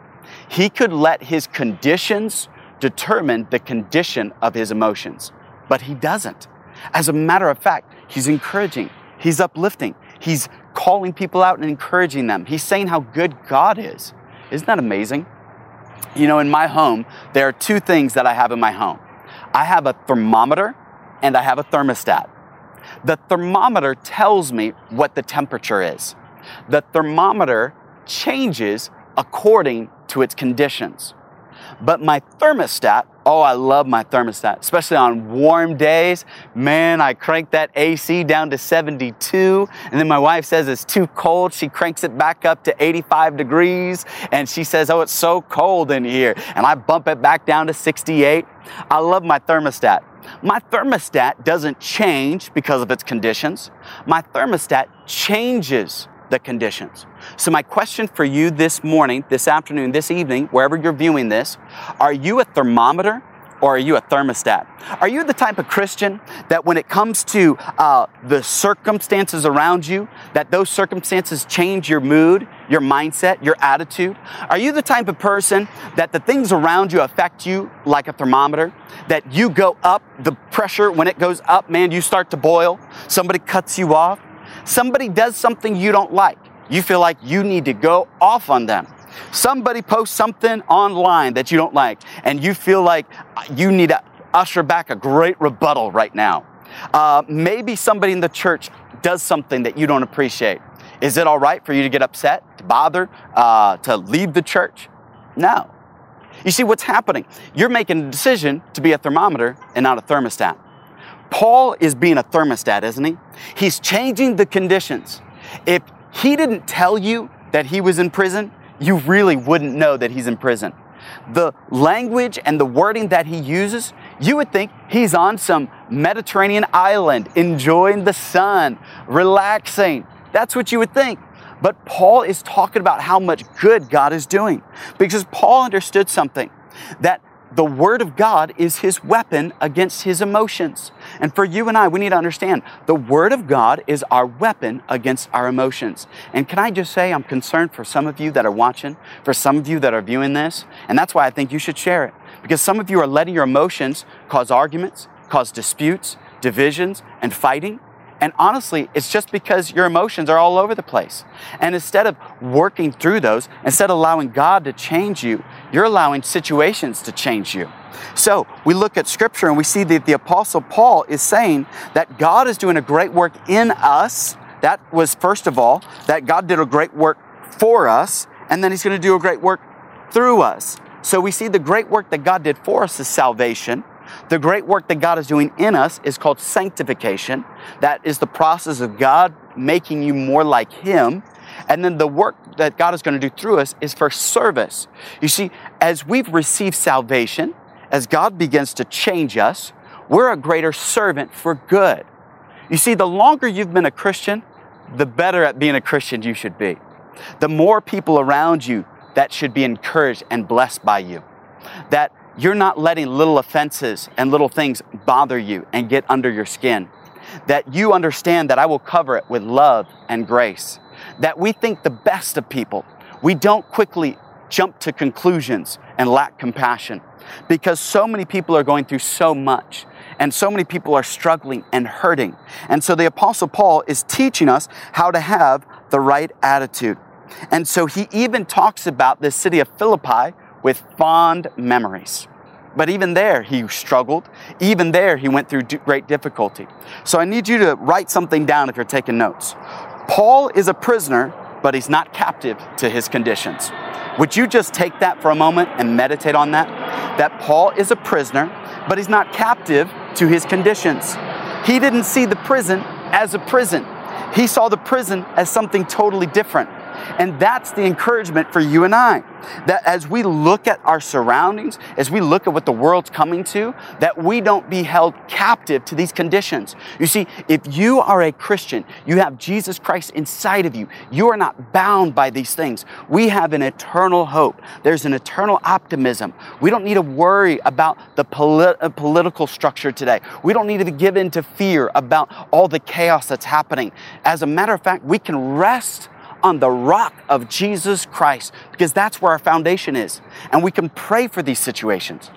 He 0.48 0.68
could 0.68 0.92
let 0.92 1.22
his 1.22 1.46
conditions 1.46 2.48
determine 2.80 3.46
the 3.50 3.58
condition 3.58 4.32
of 4.42 4.54
his 4.54 4.70
emotions, 4.70 5.32
but 5.68 5.82
he 5.82 5.94
doesn't. 5.94 6.46
As 6.92 7.08
a 7.08 7.12
matter 7.12 7.48
of 7.48 7.58
fact, 7.58 7.92
he's 8.08 8.28
encouraging, 8.28 8.90
he's 9.18 9.40
uplifting, 9.40 9.94
he's 10.20 10.48
calling 10.74 11.12
people 11.12 11.42
out 11.42 11.58
and 11.58 11.68
encouraging 11.68 12.26
them. 12.26 12.46
He's 12.46 12.62
saying 12.62 12.86
how 12.86 13.00
good 13.00 13.36
God 13.48 13.78
is. 13.78 14.12
Isn't 14.50 14.66
that 14.66 14.78
amazing? 14.78 15.26
You 16.16 16.26
know, 16.26 16.38
in 16.38 16.50
my 16.50 16.66
home, 16.66 17.06
there 17.32 17.46
are 17.48 17.52
two 17.52 17.80
things 17.80 18.14
that 18.14 18.26
I 18.26 18.34
have 18.34 18.52
in 18.52 18.60
my 18.60 18.72
home 18.72 18.98
I 19.54 19.64
have 19.64 19.86
a 19.86 19.92
thermometer 20.06 20.74
and 21.22 21.36
I 21.36 21.42
have 21.42 21.58
a 21.58 21.64
thermostat. 21.64 22.28
The 23.04 23.18
thermometer 23.28 23.94
tells 23.94 24.52
me 24.52 24.70
what 24.90 25.14
the 25.14 25.22
temperature 25.22 25.82
is. 25.82 26.14
The 26.68 26.82
thermometer 26.92 27.74
changes 28.06 28.90
according 29.16 29.90
to 30.08 30.22
its 30.22 30.34
conditions. 30.34 31.14
But 31.80 32.00
my 32.00 32.20
thermostat, 32.38 33.06
oh, 33.28 33.42
I 33.42 33.52
love 33.52 33.86
my 33.86 34.02
thermostat, 34.04 34.60
especially 34.60 34.96
on 34.96 35.30
warm 35.30 35.76
days. 35.76 36.24
Man, 36.54 37.02
I 37.02 37.12
crank 37.12 37.50
that 37.50 37.70
AC 37.76 38.24
down 38.24 38.48
to 38.50 38.56
72. 38.56 39.68
And 39.84 40.00
then 40.00 40.08
my 40.08 40.18
wife 40.18 40.46
says 40.46 40.66
it's 40.66 40.84
too 40.84 41.06
cold. 41.08 41.52
She 41.52 41.68
cranks 41.68 42.04
it 42.04 42.16
back 42.16 42.46
up 42.46 42.64
to 42.64 42.74
85 42.82 43.36
degrees. 43.36 44.06
And 44.32 44.48
she 44.48 44.64
says, 44.64 44.88
oh, 44.88 45.02
it's 45.02 45.12
so 45.12 45.42
cold 45.42 45.90
in 45.90 46.04
here. 46.04 46.34
And 46.54 46.64
I 46.64 46.74
bump 46.74 47.06
it 47.06 47.20
back 47.20 47.44
down 47.44 47.66
to 47.66 47.74
68. 47.74 48.46
I 48.90 48.98
love 48.98 49.22
my 49.22 49.38
thermostat. 49.38 50.00
My 50.42 50.58
thermostat 50.58 51.44
doesn't 51.44 51.80
change 51.80 52.52
because 52.54 52.80
of 52.80 52.90
its 52.90 53.02
conditions. 53.02 53.70
My 54.06 54.22
thermostat 54.22 54.88
changes 55.06 56.08
the 56.30 56.38
conditions. 56.38 57.06
So, 57.36 57.50
my 57.50 57.62
question 57.62 58.06
for 58.06 58.24
you 58.24 58.50
this 58.50 58.84
morning, 58.84 59.24
this 59.28 59.48
afternoon, 59.48 59.92
this 59.92 60.10
evening, 60.10 60.46
wherever 60.48 60.76
you're 60.76 60.92
viewing 60.92 61.28
this, 61.28 61.58
are 62.00 62.12
you 62.12 62.40
a 62.40 62.44
thermometer 62.44 63.22
or 63.60 63.74
are 63.74 63.78
you 63.78 63.96
a 63.96 64.02
thermostat? 64.02 64.66
Are 65.00 65.08
you 65.08 65.24
the 65.24 65.32
type 65.32 65.58
of 65.58 65.68
Christian 65.68 66.20
that 66.48 66.64
when 66.64 66.76
it 66.76 66.88
comes 66.88 67.24
to 67.24 67.56
uh, 67.78 68.06
the 68.24 68.42
circumstances 68.42 69.44
around 69.44 69.86
you, 69.86 70.08
that 70.34 70.50
those 70.50 70.70
circumstances 70.70 71.44
change 71.44 71.88
your 71.88 72.00
mood, 72.00 72.46
your 72.68 72.80
mindset, 72.80 73.42
your 73.42 73.56
attitude? 73.60 74.16
Are 74.48 74.58
you 74.58 74.72
the 74.72 74.82
type 74.82 75.08
of 75.08 75.18
person 75.18 75.68
that 75.96 76.12
the 76.12 76.20
things 76.20 76.52
around 76.52 76.92
you 76.92 77.00
affect 77.00 77.46
you 77.46 77.70
like 77.84 78.08
a 78.08 78.12
thermometer? 78.12 78.72
That 79.08 79.32
you 79.32 79.50
go 79.50 79.76
up, 79.82 80.02
the 80.22 80.32
pressure, 80.52 80.90
when 80.90 81.08
it 81.08 81.18
goes 81.18 81.40
up, 81.46 81.68
man, 81.68 81.90
you 81.90 82.00
start 82.00 82.30
to 82.30 82.36
boil. 82.36 82.78
Somebody 83.08 83.38
cuts 83.40 83.78
you 83.78 83.94
off. 83.94 84.20
Somebody 84.68 85.08
does 85.08 85.34
something 85.34 85.74
you 85.74 85.92
don't 85.92 86.12
like. 86.12 86.38
You 86.68 86.82
feel 86.82 87.00
like 87.00 87.16
you 87.22 87.42
need 87.42 87.64
to 87.64 87.72
go 87.72 88.06
off 88.20 88.50
on 88.50 88.66
them. 88.66 88.86
Somebody 89.32 89.80
posts 89.80 90.14
something 90.14 90.60
online 90.68 91.32
that 91.34 91.50
you 91.50 91.56
don't 91.56 91.72
like, 91.72 92.02
and 92.22 92.44
you 92.44 92.52
feel 92.52 92.82
like 92.82 93.06
you 93.56 93.72
need 93.72 93.88
to 93.88 94.02
usher 94.34 94.62
back 94.62 94.90
a 94.90 94.94
great 94.94 95.40
rebuttal 95.40 95.90
right 95.90 96.14
now. 96.14 96.44
Uh, 96.92 97.22
maybe 97.26 97.76
somebody 97.76 98.12
in 98.12 98.20
the 98.20 98.28
church 98.28 98.68
does 99.00 99.22
something 99.22 99.62
that 99.62 99.78
you 99.78 99.86
don't 99.86 100.02
appreciate. 100.02 100.60
Is 101.00 101.16
it 101.16 101.26
all 101.26 101.38
right 101.38 101.64
for 101.64 101.72
you 101.72 101.82
to 101.82 101.88
get 101.88 102.02
upset, 102.02 102.58
to 102.58 102.64
bother, 102.64 103.08
uh, 103.34 103.78
to 103.78 103.96
leave 103.96 104.34
the 104.34 104.42
church? 104.42 104.90
No. 105.34 105.70
You 106.44 106.50
see 106.50 106.62
what's 106.62 106.82
happening? 106.82 107.24
You're 107.54 107.70
making 107.70 108.08
a 108.08 108.10
decision 108.10 108.60
to 108.74 108.82
be 108.82 108.92
a 108.92 108.98
thermometer 108.98 109.56
and 109.74 109.82
not 109.82 109.96
a 109.96 110.02
thermostat. 110.02 110.58
Paul 111.30 111.76
is 111.80 111.94
being 111.94 112.18
a 112.18 112.22
thermostat, 112.22 112.82
isn't 112.82 113.04
he? 113.04 113.16
He's 113.56 113.80
changing 113.80 114.36
the 114.36 114.46
conditions. 114.46 115.20
If 115.66 115.82
he 116.12 116.36
didn't 116.36 116.66
tell 116.66 116.98
you 116.98 117.30
that 117.52 117.66
he 117.66 117.80
was 117.80 117.98
in 117.98 118.10
prison, 118.10 118.52
you 118.80 118.96
really 118.96 119.36
wouldn't 119.36 119.74
know 119.74 119.96
that 119.96 120.10
he's 120.10 120.26
in 120.26 120.36
prison. 120.36 120.72
The 121.32 121.52
language 121.70 122.38
and 122.44 122.58
the 122.60 122.66
wording 122.66 123.08
that 123.08 123.26
he 123.26 123.38
uses, 123.38 123.92
you 124.20 124.36
would 124.36 124.52
think 124.52 124.70
he's 124.88 125.14
on 125.14 125.38
some 125.38 125.70
Mediterranean 125.90 126.64
island, 126.72 127.28
enjoying 127.34 128.04
the 128.04 128.12
sun, 128.12 128.78
relaxing. 129.06 130.06
That's 130.32 130.54
what 130.56 130.72
you 130.72 130.78
would 130.78 130.92
think. 130.92 131.18
But 131.60 131.84
Paul 131.86 132.22
is 132.22 132.42
talking 132.42 132.80
about 132.80 133.00
how 133.00 133.18
much 133.18 133.42
good 133.60 133.90
God 133.90 134.12
is 134.12 134.26
doing 134.26 134.62
because 134.98 135.24
Paul 135.30 135.64
understood 135.64 136.08
something 136.08 136.50
that 137.00 137.20
the 137.54 137.64
Word 137.64 138.02
of 138.02 138.16
God 138.16 138.52
is 138.58 138.78
his 138.78 139.02
weapon 139.02 139.52
against 139.60 140.02
his 140.02 140.20
emotions. 140.20 140.92
And 141.20 141.34
for 141.34 141.44
you 141.44 141.68
and 141.68 141.78
I, 141.78 141.88
we 141.88 142.00
need 142.00 142.10
to 142.10 142.16
understand 142.16 142.62
the 142.86 142.94
Word 142.94 143.32
of 143.32 143.46
God 143.46 143.82
is 143.86 144.04
our 144.10 144.26
weapon 144.26 144.82
against 144.88 145.28
our 145.32 145.48
emotions. 145.48 146.06
And 146.32 146.48
can 146.48 146.58
I 146.58 146.70
just 146.70 146.92
say, 146.92 147.12
I'm 147.12 147.22
concerned 147.22 147.72
for 147.72 147.84
some 147.84 148.06
of 148.06 148.20
you 148.20 148.30
that 148.32 148.44
are 148.44 148.50
watching, 148.50 148.96
for 149.24 149.32
some 149.32 149.56
of 149.56 149.66
you 149.66 149.80
that 149.80 149.94
are 149.94 150.02
viewing 150.02 150.34
this, 150.34 150.64
and 150.88 150.98
that's 150.98 151.14
why 151.14 151.26
I 151.26 151.30
think 151.30 151.52
you 151.52 151.58
should 151.58 151.78
share 151.78 152.04
it. 152.04 152.14
Because 152.42 152.60
some 152.60 152.78
of 152.80 152.90
you 152.90 153.00
are 153.00 153.06
letting 153.06 153.34
your 153.34 153.44
emotions 153.44 154.04
cause 154.28 154.50
arguments, 154.50 155.08
cause 155.28 155.50
disputes, 155.50 156.16
divisions, 156.40 157.02
and 157.20 157.32
fighting. 157.34 157.80
And 158.20 158.32
honestly, 158.38 158.88
it's 158.94 159.10
just 159.10 159.30
because 159.30 159.72
your 159.72 159.86
emotions 159.86 160.28
are 160.28 160.38
all 160.38 160.58
over 160.58 160.74
the 160.74 160.82
place. 160.82 161.24
And 161.60 161.74
instead 161.74 162.06
of 162.06 162.16
working 162.42 162.90
through 162.90 163.20
those, 163.20 163.48
instead 163.64 163.90
of 163.90 163.96
allowing 163.96 164.30
God 164.30 164.64
to 164.64 164.72
change 164.72 165.22
you, 165.22 165.44
you're 165.72 165.84
allowing 165.84 166.22
situations 166.22 167.00
to 167.02 167.12
change 167.12 167.54
you. 167.54 167.70
So 168.14 168.46
we 168.64 168.74
look 168.74 168.96
at 168.96 169.06
scripture 169.06 169.46
and 169.46 169.56
we 169.56 169.64
see 169.64 169.84
that 169.84 170.06
the 170.06 170.12
apostle 170.12 170.60
Paul 170.60 171.04
is 171.08 171.22
saying 171.22 171.66
that 171.94 172.18
God 172.18 172.48
is 172.48 172.58
doing 172.58 172.76
a 172.76 172.82
great 172.82 173.12
work 173.12 173.32
in 173.48 173.70
us. 173.70 174.36
That 174.62 174.80
was 174.92 175.14
first 175.14 175.46
of 175.46 175.58
all, 175.58 175.82
that 176.06 176.26
God 176.26 176.48
did 176.48 176.58
a 176.58 176.66
great 176.66 176.94
work 176.94 177.18
for 177.58 177.88
us, 177.88 178.26
and 178.50 178.62
then 178.62 178.70
he's 178.70 178.82
going 178.82 178.96
to 178.96 179.02
do 179.02 179.14
a 179.14 179.18
great 179.18 179.40
work 179.40 179.60
through 180.10 180.42
us. 180.42 180.78
So 181.02 181.20
we 181.20 181.30
see 181.30 181.48
the 181.48 181.58
great 181.58 181.88
work 181.88 182.10
that 182.10 182.24
God 182.24 182.42
did 182.42 182.58
for 182.58 182.82
us 182.82 182.98
is 182.98 183.08
salvation. 183.08 183.84
The 184.28 184.38
great 184.38 184.66
work 184.66 184.88
that 184.88 185.00
God 185.00 185.18
is 185.18 185.26
doing 185.26 185.52
in 185.58 185.74
us 185.74 186.00
is 186.04 186.18
called 186.18 186.40
sanctification. 186.40 187.44
That 187.80 188.00
is 188.04 188.18
the 188.18 188.26
process 188.26 188.80
of 188.80 188.98
God 188.98 189.34
making 189.56 190.02
you 190.02 190.14
more 190.14 190.44
like 190.44 190.72
Him. 190.72 191.22
And 191.68 191.84
then 191.84 191.98
the 191.98 192.06
work 192.06 192.56
that 192.56 192.76
God 192.76 192.94
is 192.94 193.02
going 193.02 193.18
to 193.18 193.28
do 193.28 193.34
through 193.34 193.58
us 193.58 193.74
is 193.80 193.94
for 193.94 194.10
service. 194.10 194.86
You 195.20 195.28
see, 195.28 195.50
as 195.80 196.06
we've 196.06 196.28
received 196.28 196.76
salvation, 196.76 197.54
as 197.90 198.06
God 198.06 198.38
begins 198.38 198.74
to 198.74 198.84
change 198.84 199.36
us, 199.36 199.72
we're 200.08 200.30
a 200.30 200.36
greater 200.36 200.72
servant 200.72 201.34
for 201.34 201.54
good. 201.54 202.04
You 202.70 202.76
see, 202.76 202.94
the 202.94 203.06
longer 203.06 203.48
you've 203.48 203.72
been 203.72 203.86
a 203.86 203.90
Christian, 203.90 204.42
the 204.94 205.06
better 205.06 205.44
at 205.44 205.58
being 205.58 205.74
a 205.74 205.80
Christian 205.80 206.22
you 206.22 206.34
should 206.34 206.58
be. 206.58 206.76
The 207.40 207.48
more 207.48 207.80
people 207.80 208.18
around 208.18 208.66
you 208.66 208.84
that 209.14 209.32
should 209.32 209.52
be 209.52 209.64
encouraged 209.64 210.22
and 210.30 210.46
blessed 210.46 210.84
by 210.84 211.00
you. 211.00 211.22
That 211.90 212.12
you're 212.38 212.54
not 212.54 212.78
letting 212.78 213.08
little 213.08 213.38
offenses 213.38 214.08
and 214.16 214.30
little 214.30 214.48
things 214.48 214.80
bother 215.04 215.38
you 215.38 215.66
and 215.72 215.88
get 215.88 216.04
under 216.08 216.30
your 216.30 216.46
skin. 216.46 216.88
That 217.46 217.74
you 217.74 217.92
understand 217.92 218.48
that 218.50 218.58
I 218.58 218.66
will 218.66 218.78
cover 218.78 219.16
it 219.16 219.24
with 219.28 219.42
love 219.42 219.86
and 220.08 220.26
grace. 220.26 220.78
That 221.20 221.38
we 221.38 221.52
think 221.52 221.82
the 221.82 221.90
best 221.90 222.38
of 222.38 222.48
people. 222.48 222.84
We 223.22 223.34
don't 223.34 223.68
quickly 223.68 224.16
jump 224.48 224.78
to 224.80 224.92
conclusions 224.92 225.78
and 225.98 226.08
lack 226.08 226.38
compassion 226.38 227.02
because 227.48 227.80
so 227.80 228.06
many 228.06 228.24
people 228.24 228.56
are 228.56 228.62
going 228.62 228.84
through 228.84 229.00
so 229.00 229.34
much. 229.34 229.84
And 230.18 230.32
so 230.32 230.50
many 230.50 230.64
people 230.64 230.94
are 230.94 231.02
struggling 231.02 231.64
and 231.72 231.86
hurting. 231.86 232.36
And 232.68 232.82
so 232.82 232.94
the 232.94 233.06
Apostle 233.06 233.48
Paul 233.48 233.84
is 233.86 234.02
teaching 234.04 234.48
us 234.48 234.68
how 234.92 235.10
to 235.10 235.20
have 235.20 235.66
the 235.90 236.00
right 236.00 236.30
attitude. 236.42 236.98
And 237.50 237.68
so 237.68 237.86
he 237.86 238.08
even 238.10 238.46
talks 238.46 238.86
about 238.86 239.20
this 239.20 239.36
city 239.36 239.60
of 239.60 239.68
Philippi 239.78 240.34
with 240.62 240.82
fond 240.96 241.48
memories. 241.56 242.28
But 242.76 242.90
even 242.90 243.14
there, 243.14 243.42
he 243.42 243.66
struggled. 243.68 244.28
Even 244.60 244.92
there, 244.92 245.16
he 245.16 245.28
went 245.28 245.48
through 245.48 245.62
great 245.62 246.06
difficulty. 246.06 246.66
So 247.04 247.18
I 247.18 247.24
need 247.24 247.48
you 247.48 247.58
to 247.58 247.74
write 247.74 248.10
something 248.10 248.46
down 248.46 248.68
if 248.68 248.76
you're 248.76 248.84
taking 248.84 249.18
notes. 249.18 249.54
Paul 250.08 250.50
is 250.54 250.68
a 250.68 250.74
prisoner, 250.74 251.32
but 251.62 251.74
he's 251.74 251.88
not 251.88 252.12
captive 252.12 252.56
to 252.76 252.88
his 252.88 253.08
conditions. 253.08 253.70
Would 254.18 254.36
you 254.36 254.46
just 254.46 254.74
take 254.74 255.00
that 255.00 255.20
for 255.22 255.30
a 255.30 255.34
moment 255.34 255.68
and 255.76 255.96
meditate 255.96 256.34
on 256.34 256.52
that? 256.52 256.68
That 257.18 257.40
Paul 257.40 257.70
is 257.70 257.90
a 257.90 257.96
prisoner, 257.96 258.46
but 258.88 258.98
he's 258.98 259.08
not 259.08 259.32
captive 259.32 259.90
to 260.16 260.28
his 260.28 260.44
conditions. 260.44 261.16
He 261.64 261.78
didn't 261.78 262.04
see 262.04 262.26
the 262.26 262.36
prison 262.36 262.80
as 263.12 263.34
a 263.34 263.38
prison. 263.38 263.86
He 264.34 264.46
saw 264.46 264.68
the 264.68 264.76
prison 264.76 265.24
as 265.36 265.50
something 265.50 265.84
totally 265.84 266.26
different. 266.26 266.70
And 267.18 267.38
that's 267.40 267.72
the 267.72 267.84
encouragement 267.84 268.52
for 268.52 268.60
you 268.60 268.84
and 268.84 268.94
I. 268.94 269.22
That 269.66 269.84
as 269.84 270.06
we 270.08 270.22
look 270.22 270.66
at 270.66 270.80
our 270.84 271.00
surroundings, 271.00 271.78
as 271.96 272.10
we 272.10 272.20
look 272.20 272.46
at 272.46 272.52
what 272.52 272.64
the 272.64 272.72
world's 272.72 273.10
coming 273.10 273.44
to, 273.44 273.74
that 274.00 274.16
we 274.16 274.40
don't 274.40 274.70
be 274.70 274.84
held 274.84 275.14
captive 275.26 275.84
to 275.86 275.94
these 275.94 276.12
conditions. 276.12 276.76
You 277.00 277.06
see, 277.06 277.26
if 277.48 277.60
you 277.76 278.00
are 278.00 278.22
a 278.22 278.32
Christian, 278.32 278.84
you 279.04 279.18
have 279.18 279.36
Jesus 279.38 279.78
Christ 279.78 280.10
inside 280.10 280.64
of 280.64 280.76
you, 280.76 280.88
you 281.10 281.28
are 281.28 281.36
not 281.36 281.72
bound 281.72 282.14
by 282.14 282.30
these 282.30 282.54
things. 282.54 282.84
We 283.08 283.28
have 283.28 283.52
an 283.52 283.62
eternal 283.62 284.26
hope. 284.26 284.60
There's 284.82 285.04
an 285.04 285.12
eternal 285.12 285.60
optimism. 285.64 286.34
We 286.60 286.70
don't 286.70 286.84
need 286.84 286.94
to 286.94 287.02
worry 287.02 287.58
about 287.64 287.98
the 288.16 288.24
polit- 288.24 288.76
uh, 288.80 288.90
political 288.90 289.46
structure 289.46 289.90
today. 289.90 290.20
We 290.42 290.52
don't 290.52 290.66
need 290.66 290.84
to 290.84 290.90
give 290.90 291.16
in 291.16 291.30
to 291.32 291.42
fear 291.42 291.90
about 291.94 292.32
all 292.52 292.68
the 292.68 292.80
chaos 292.80 293.26
that's 293.26 293.44
happening. 293.44 293.92
As 294.24 294.42
a 294.42 294.46
matter 294.46 294.72
of 294.72 294.82
fact, 294.82 295.04
we 295.04 295.18
can 295.18 295.54
rest 295.56 296.08
on 296.42 296.60
the 296.60 296.70
rock 296.70 297.14
of 297.28 297.48
Jesus 297.48 298.06
Christ 298.06 298.52
because 298.72 298.92
that's 298.92 299.20
where 299.20 299.32
our 299.32 299.38
foundation 299.38 299.96
is. 299.96 300.20
And 300.52 300.62
we 300.62 300.70
can 300.70 300.88
pray 300.90 301.28
for 301.28 301.42
these 301.42 301.58
situations. 301.58 302.30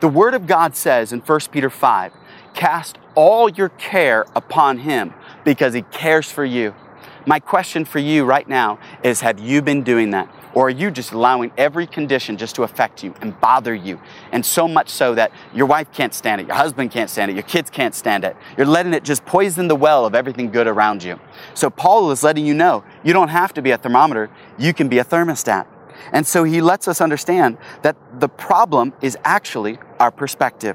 The 0.00 0.08
Word 0.08 0.34
of 0.34 0.46
God 0.46 0.76
says 0.76 1.12
in 1.12 1.20
1 1.20 1.40
Peter 1.50 1.70
5 1.70 2.12
cast 2.54 2.98
all 3.14 3.48
your 3.48 3.70
care 3.70 4.26
upon 4.34 4.78
Him 4.78 5.14
because 5.44 5.74
He 5.74 5.82
cares 5.82 6.30
for 6.30 6.44
you. 6.44 6.74
My 7.26 7.40
question 7.40 7.84
for 7.84 7.98
you 7.98 8.24
right 8.24 8.48
now 8.48 8.78
is 9.02 9.20
Have 9.20 9.40
you 9.40 9.62
been 9.62 9.82
doing 9.82 10.10
that? 10.10 10.28
Or 10.56 10.68
are 10.68 10.70
you 10.70 10.90
just 10.90 11.12
allowing 11.12 11.52
every 11.58 11.86
condition 11.86 12.38
just 12.38 12.54
to 12.54 12.62
affect 12.62 13.04
you 13.04 13.14
and 13.20 13.38
bother 13.42 13.74
you? 13.74 14.00
And 14.32 14.44
so 14.44 14.66
much 14.66 14.88
so 14.88 15.14
that 15.14 15.30
your 15.54 15.66
wife 15.66 15.92
can't 15.92 16.14
stand 16.14 16.40
it, 16.40 16.46
your 16.46 16.56
husband 16.56 16.90
can't 16.90 17.10
stand 17.10 17.30
it, 17.30 17.34
your 17.34 17.42
kids 17.42 17.68
can't 17.68 17.94
stand 17.94 18.24
it. 18.24 18.34
You're 18.56 18.66
letting 18.66 18.94
it 18.94 19.04
just 19.04 19.26
poison 19.26 19.68
the 19.68 19.76
well 19.76 20.06
of 20.06 20.14
everything 20.14 20.50
good 20.50 20.66
around 20.66 21.02
you. 21.02 21.20
So 21.52 21.68
Paul 21.68 22.10
is 22.10 22.22
letting 22.22 22.46
you 22.46 22.54
know 22.54 22.84
you 23.04 23.12
don't 23.12 23.28
have 23.28 23.52
to 23.52 23.60
be 23.60 23.70
a 23.72 23.76
thermometer, 23.76 24.30
you 24.58 24.72
can 24.72 24.88
be 24.88 24.98
a 24.98 25.04
thermostat. 25.04 25.66
And 26.10 26.26
so 26.26 26.42
he 26.44 26.62
lets 26.62 26.88
us 26.88 27.02
understand 27.02 27.58
that 27.82 27.98
the 28.18 28.28
problem 28.30 28.94
is 29.02 29.18
actually 29.24 29.78
our 30.00 30.10
perspective. 30.10 30.74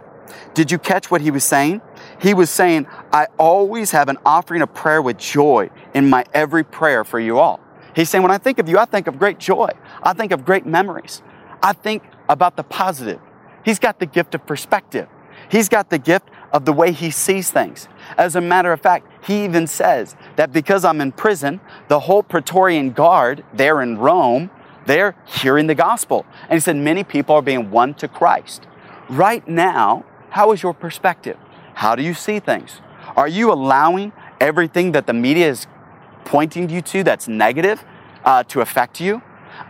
Did 0.53 0.69
you 0.69 0.77
catch 0.77 1.09
what 1.09 1.21
he 1.21 1.31
was 1.31 1.43
saying? 1.43 1.81
He 2.21 2.35
was 2.35 2.51
saying, 2.51 2.85
I 3.11 3.25
always 3.39 3.89
have 3.89 4.09
an 4.09 4.19
offering 4.27 4.61
of 4.61 4.75
prayer 4.75 5.01
with 5.01 5.17
joy 5.17 5.71
in 5.95 6.07
my 6.07 6.23
every 6.35 6.63
prayer 6.63 7.03
for 7.03 7.19
you 7.19 7.39
all. 7.39 7.59
He's 7.95 8.09
saying, 8.09 8.21
when 8.21 8.31
I 8.31 8.37
think 8.37 8.59
of 8.59 8.69
you, 8.69 8.77
I 8.77 8.85
think 8.85 9.07
of 9.07 9.19
great 9.19 9.39
joy. 9.39 9.69
I 10.01 10.13
think 10.13 10.31
of 10.31 10.45
great 10.45 10.65
memories. 10.65 11.21
I 11.61 11.73
think 11.73 12.03
about 12.29 12.55
the 12.55 12.63
positive. 12.63 13.19
He's 13.63 13.79
got 13.79 13.99
the 13.99 14.05
gift 14.05 14.33
of 14.35 14.45
perspective. 14.45 15.07
He's 15.49 15.69
got 15.69 15.89
the 15.89 15.97
gift 15.97 16.29
of 16.51 16.65
the 16.65 16.73
way 16.73 16.91
he 16.91 17.11
sees 17.11 17.51
things. 17.51 17.87
As 18.17 18.35
a 18.35 18.41
matter 18.41 18.71
of 18.71 18.81
fact, 18.81 19.07
he 19.25 19.43
even 19.43 19.67
says 19.67 20.15
that 20.35 20.51
because 20.51 20.85
I'm 20.85 21.01
in 21.01 21.11
prison, 21.11 21.59
the 21.87 22.01
whole 22.01 22.23
Praetorian 22.23 22.91
Guard 22.91 23.43
there 23.53 23.81
in 23.81 23.97
Rome, 23.97 24.49
they're 24.85 25.15
hearing 25.25 25.67
the 25.67 25.75
gospel. 25.75 26.25
And 26.43 26.53
he 26.53 26.59
said, 26.59 26.75
many 26.75 27.03
people 27.03 27.35
are 27.35 27.41
being 27.41 27.69
won 27.71 27.93
to 27.95 28.07
Christ. 28.07 28.67
Right 29.09 29.47
now, 29.47 30.05
how 30.29 30.51
is 30.51 30.63
your 30.63 30.73
perspective? 30.73 31.37
How 31.75 31.95
do 31.95 32.03
you 32.03 32.13
see 32.13 32.39
things? 32.39 32.81
Are 33.15 33.27
you 33.27 33.51
allowing 33.51 34.11
everything 34.39 34.93
that 34.93 35.07
the 35.07 35.13
media 35.13 35.49
is 35.49 35.67
pointing 36.25 36.69
you 36.69 36.81
to 36.81 37.03
that's 37.03 37.27
negative 37.27 37.83
uh, 38.23 38.43
to 38.43 38.61
affect 38.61 38.99
you. 38.99 39.21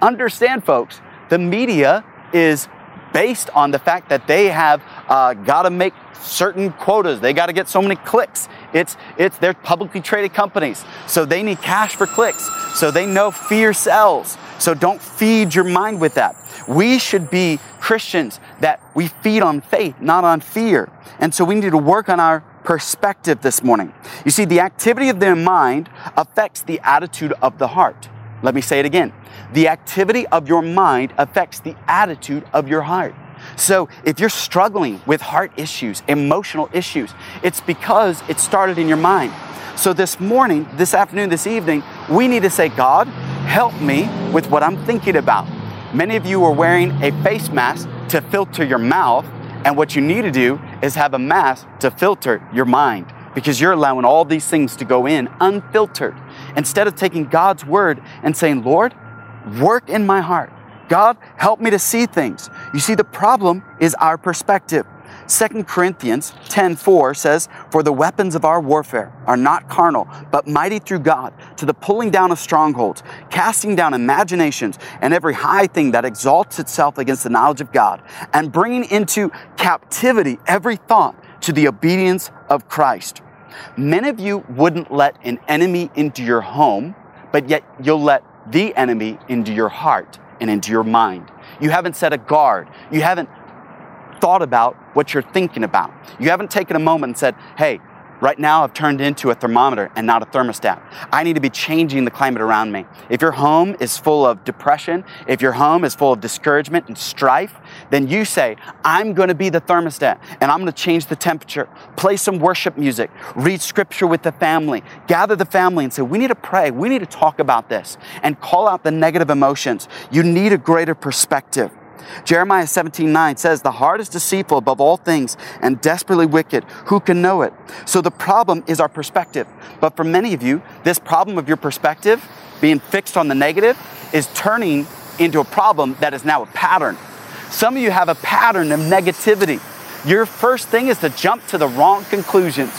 Understand, 0.02 0.64
folks, 0.64 1.02
the 1.30 1.38
media 1.38 2.04
is 2.34 2.68
based 3.14 3.50
on 3.52 3.72
the 3.72 3.80
fact 3.80 4.10
that 4.10 4.28
they 4.28 4.48
have 4.48 4.82
uh, 5.08 5.34
got 5.34 5.64
to 5.64 5.70
make 5.70 5.94
certain 6.14 6.72
quotas. 6.72 7.20
They 7.20 7.34
got 7.34 7.48
to 7.48 7.54
get 7.54 7.68
so 7.68 7.82
many 7.82 7.96
clicks. 7.96 8.48
It's 8.74 8.96
it's 9.18 9.38
they're 9.40 9.54
publicly 9.54 10.02
traded 10.02 10.34
companies, 10.34 10.84
so 11.08 11.26
they 11.26 11.44
need 11.44 11.62
cash 11.62 11.96
for 11.96 12.08
clicks. 12.08 12.50
So 12.76 12.92
they 12.92 13.06
know 13.06 13.32
fear 13.32 13.74
sells. 13.74 14.38
So 14.60 14.74
don't 14.74 15.02
feed 15.02 15.56
your 15.56 15.66
mind 15.66 16.00
with 16.00 16.14
that. 16.16 16.36
We 16.68 17.00
should 17.00 17.30
be 17.30 17.60
Christians 17.80 18.40
that 18.60 18.80
we 18.94 19.08
feed 19.08 19.42
on 19.42 19.62
faith, 19.62 20.00
not 20.00 20.24
on 20.24 20.40
fear. 20.40 20.90
And 21.20 21.34
so 21.34 21.44
we 21.44 21.56
need 21.56 21.72
to 21.72 21.78
work 21.78 22.10
on 22.10 22.20
our 22.20 22.44
perspective 22.64 23.42
this 23.42 23.64
morning. 23.64 23.94
You 24.26 24.32
see, 24.32 24.46
the 24.46 24.60
activity 24.60 25.10
of 25.10 25.20
the 25.20 25.36
mind 25.36 25.90
affects 26.16 26.62
the 26.62 26.80
attitude 26.84 27.34
of 27.42 27.58
the 27.58 27.68
heart. 27.68 28.10
Let 28.44 28.56
me 28.56 28.62
say 28.62 28.80
it 28.80 28.86
again. 28.86 29.14
The 29.54 29.68
activity 29.68 30.26
of 30.28 30.48
your 30.48 30.62
mind 30.62 31.14
affects 31.18 31.60
the 31.60 31.76
attitude 31.88 32.46
of 32.54 32.68
your 32.68 32.82
heart. 32.82 33.14
So 33.56 33.90
if 34.04 34.20
you're 34.20 34.30
struggling 34.30 35.02
with 35.06 35.22
heart 35.22 35.52
issues, 35.58 36.04
emotional 36.08 36.70
issues, 36.74 37.14
it's 37.44 37.62
because 37.62 38.22
it 38.30 38.40
started 38.40 38.78
in 38.78 38.88
your 38.88 38.98
mind. 38.98 39.34
So 39.76 39.94
this 39.94 40.20
morning, 40.20 40.68
this 40.76 40.94
afternoon, 40.94 41.30
this 41.30 41.48
evening, 41.48 41.84
we 42.10 42.28
need 42.28 42.44
to 42.44 42.50
say, 42.50 42.70
God, 42.70 43.08
help 43.48 43.80
me 43.82 44.10
with 44.32 44.50
what 44.50 44.64
I'm 44.64 44.84
thinking 44.86 45.16
about. 45.16 45.48
Many 45.94 46.16
of 46.16 46.26
you 46.26 46.44
are 46.44 46.54
wearing 46.54 46.92
a 47.04 47.12
face 47.24 47.50
mask 47.50 47.90
to 48.10 48.22
filter 48.22 48.64
your 48.64 48.78
mouth 48.78 49.26
and 49.64 49.78
what 49.78 49.96
you 49.96 50.02
need 50.02 50.24
to 50.24 50.32
do 50.32 50.60
is 50.82 50.96
have 50.96 51.14
a 51.14 51.20
mask 51.20 51.68
to 51.80 51.92
filter 51.92 52.48
your 52.54 52.66
mind 52.66 53.14
because 53.36 53.62
you're 53.62 53.72
allowing 53.72 54.06
all 54.06 54.26
these 54.26 54.48
things 54.48 54.76
to 54.78 54.86
go 54.86 55.08
in 55.08 55.30
unfiltered. 55.40 56.16
Instead 56.58 56.88
of 56.88 56.96
taking 56.96 57.26
God's 57.26 57.66
word 57.66 58.02
and 58.24 58.36
saying, 58.36 58.64
Lord, 58.64 58.94
work 59.60 59.90
in 59.90 60.06
my 60.06 60.22
heart. 60.22 60.52
God, 60.90 61.18
help 61.38 61.62
me 61.62 61.70
to 61.70 61.80
see 61.80 62.06
things. 62.06 62.50
You 62.74 62.80
see, 62.80 62.96
the 62.96 63.06
problem 63.06 63.64
is 63.80 63.94
our 63.96 64.18
perspective. 64.18 64.86
2 65.28 65.68
Corinthians 65.68 66.34
10:4 66.50 67.14
says, 67.14 67.48
"For 67.70 67.84
the 67.84 67.94
weapons 67.94 68.36
of 68.36 68.44
our 68.44 68.60
warfare 68.60 69.12
are 69.26 69.38
not 69.38 69.70
carnal, 69.70 70.08
but 70.32 70.48
mighty 70.48 70.80
through 70.80 71.00
God 71.00 71.34
to 71.58 71.66
the 71.66 71.74
pulling 71.74 72.10
down 72.10 72.32
of 72.32 72.40
strongholds, 72.40 73.04
casting 73.30 73.76
down 73.76 73.94
imaginations 73.94 74.78
and 75.02 75.14
every 75.14 75.34
high 75.34 75.68
thing 75.68 75.92
that 75.92 76.06
exalts 76.06 76.60
itself 76.60 76.98
against 76.98 77.24
the 77.24 77.30
knowledge 77.30 77.62
of 77.62 77.72
God, 77.72 78.02
and 78.34 78.52
bringing 78.52 78.84
into 78.86 79.32
captivity 79.58 80.40
every 80.48 80.76
thought 80.76 81.16
to 81.42 81.54
the 81.54 81.68
obedience 81.68 82.32
of 82.50 82.68
Christ." 82.68 83.22
Many 83.78 84.10
of 84.10 84.20
you 84.20 84.44
wouldn't 84.56 84.94
let 84.94 85.16
an 85.24 85.40
enemy 85.48 85.92
into 85.96 86.24
your 86.24 86.42
home, 86.42 86.96
but 87.32 87.50
yet 87.50 87.64
you'll 87.82 88.02
let 88.02 88.24
the 88.50 88.76
enemy 88.76 89.20
into 89.28 89.54
your 89.54 89.70
heart 89.70 90.20
and 90.40 90.50
into 90.50 90.72
your 90.72 90.84
mind. 90.84 91.32
You 91.60 91.70
haven't 91.70 91.96
set 91.96 92.14
a 92.14 92.18
guard. 92.18 92.68
You 92.90 93.02
haven't 93.02 93.30
thought 94.22 94.42
about 94.42 94.76
what 94.94 95.14
you're 95.14 95.24
thinking 95.24 95.64
about. 95.64 95.92
You 96.20 96.30
haven't 96.30 96.52
taken 96.52 96.76
a 96.76 96.80
moment 96.80 97.10
and 97.10 97.18
said, 97.18 97.36
hey, 97.58 97.82
Right 98.22 98.38
now, 98.38 98.64
I've 98.64 98.74
turned 98.74 99.02
into 99.02 99.32
a 99.32 99.36
thermometer 99.36 99.92
and 99.96 100.06
not 100.06 100.22
a 100.22 100.28
thermostat. 100.28 100.80
I 101.12 101.24
need 101.24 101.34
to 101.34 101.42
be 101.42 101.50
changing 101.50 102.06
the 102.06 102.12
climate 102.12 102.44
around 102.44 102.72
me. 102.72 102.86
If 103.10 103.20
your 103.20 103.32
home 103.32 103.76
is 103.80 103.98
full 103.98 104.28
of 104.28 104.44
depression, 104.44 105.04
if 105.28 105.42
your 105.42 105.54
home 105.54 105.84
is 105.84 105.96
full 105.96 106.14
of 106.14 106.22
discouragement 106.22 106.88
and 106.88 106.96
strife, 106.96 107.56
then 107.90 108.08
you 108.08 108.24
say, 108.24 108.58
I'm 108.86 109.16
going 109.16 109.30
to 109.30 109.36
be 109.36 109.50
the 109.50 109.60
thermostat 109.60 110.20
and 110.40 110.52
I'm 110.52 110.60
going 110.60 110.72
to 110.72 110.84
change 110.84 111.08
the 111.08 111.16
temperature. 111.16 111.68
Play 111.98 112.16
some 112.16 112.38
worship 112.38 112.78
music, 112.78 113.10
read 113.36 113.60
scripture 113.60 114.06
with 114.06 114.22
the 114.22 114.34
family, 114.34 114.84
gather 115.08 115.36
the 115.36 115.46
family 115.46 115.84
and 115.84 115.92
say, 115.92 116.04
We 116.04 116.20
need 116.20 116.28
to 116.28 116.36
pray. 116.36 116.70
We 116.70 116.90
need 116.90 117.00
to 117.00 117.08
talk 117.08 117.40
about 117.40 117.70
this 117.70 117.98
and 118.22 118.40
call 118.40 118.68
out 118.68 118.84
the 118.84 118.92
negative 118.92 119.32
emotions. 119.32 119.88
You 120.12 120.22
need 120.22 120.54
a 120.54 120.60
greater 120.60 120.94
perspective. 120.94 121.72
Jeremiah 122.26 122.68
17 122.68 123.12
9 123.12 123.38
says, 123.38 123.62
The 123.62 123.72
heart 123.72 124.02
is 124.02 124.10
deceitful 124.10 124.58
above 124.58 124.82
all 124.82 124.98
things 124.98 125.38
and 125.62 125.80
desperately 125.82 126.26
wicked. 126.26 126.64
Who 126.86 127.00
can 127.00 127.22
know 127.22 127.42
it? 127.42 127.54
So 127.86 128.02
the 128.02 128.12
problem 128.12 128.64
is 128.68 128.80
our 128.80 128.90
perspective. 128.90 129.48
But 129.80 129.96
for 129.96 130.04
many 130.04 130.34
of 130.34 130.44
you, 130.44 130.62
this 130.84 131.00
problem 131.00 131.38
of 131.38 131.48
your 131.48 131.58
perspective, 131.58 132.28
being 132.60 132.80
fixed 132.80 133.18
on 133.18 133.28
the 133.28 133.36
negative, 133.36 133.78
is 134.14 134.28
turning 134.34 134.88
into 135.20 135.40
a 135.40 135.46
problem 135.46 135.96
that 136.00 136.14
is 136.14 136.26
now 136.26 136.44
a 136.44 136.48
pattern. 136.48 136.98
Some 137.50 137.76
of 137.76 137.82
you 137.82 137.92
have 137.92 138.10
a 138.10 138.16
pattern 138.16 138.72
of 138.72 138.80
negativity. 138.80 139.60
Your 140.06 140.26
first 140.26 140.70
thing 140.70 140.88
is 140.88 141.00
to 141.00 141.10
jump 141.10 141.46
to 141.48 141.58
the 141.58 141.68
wrong 141.68 142.06
conclusions. 142.06 142.72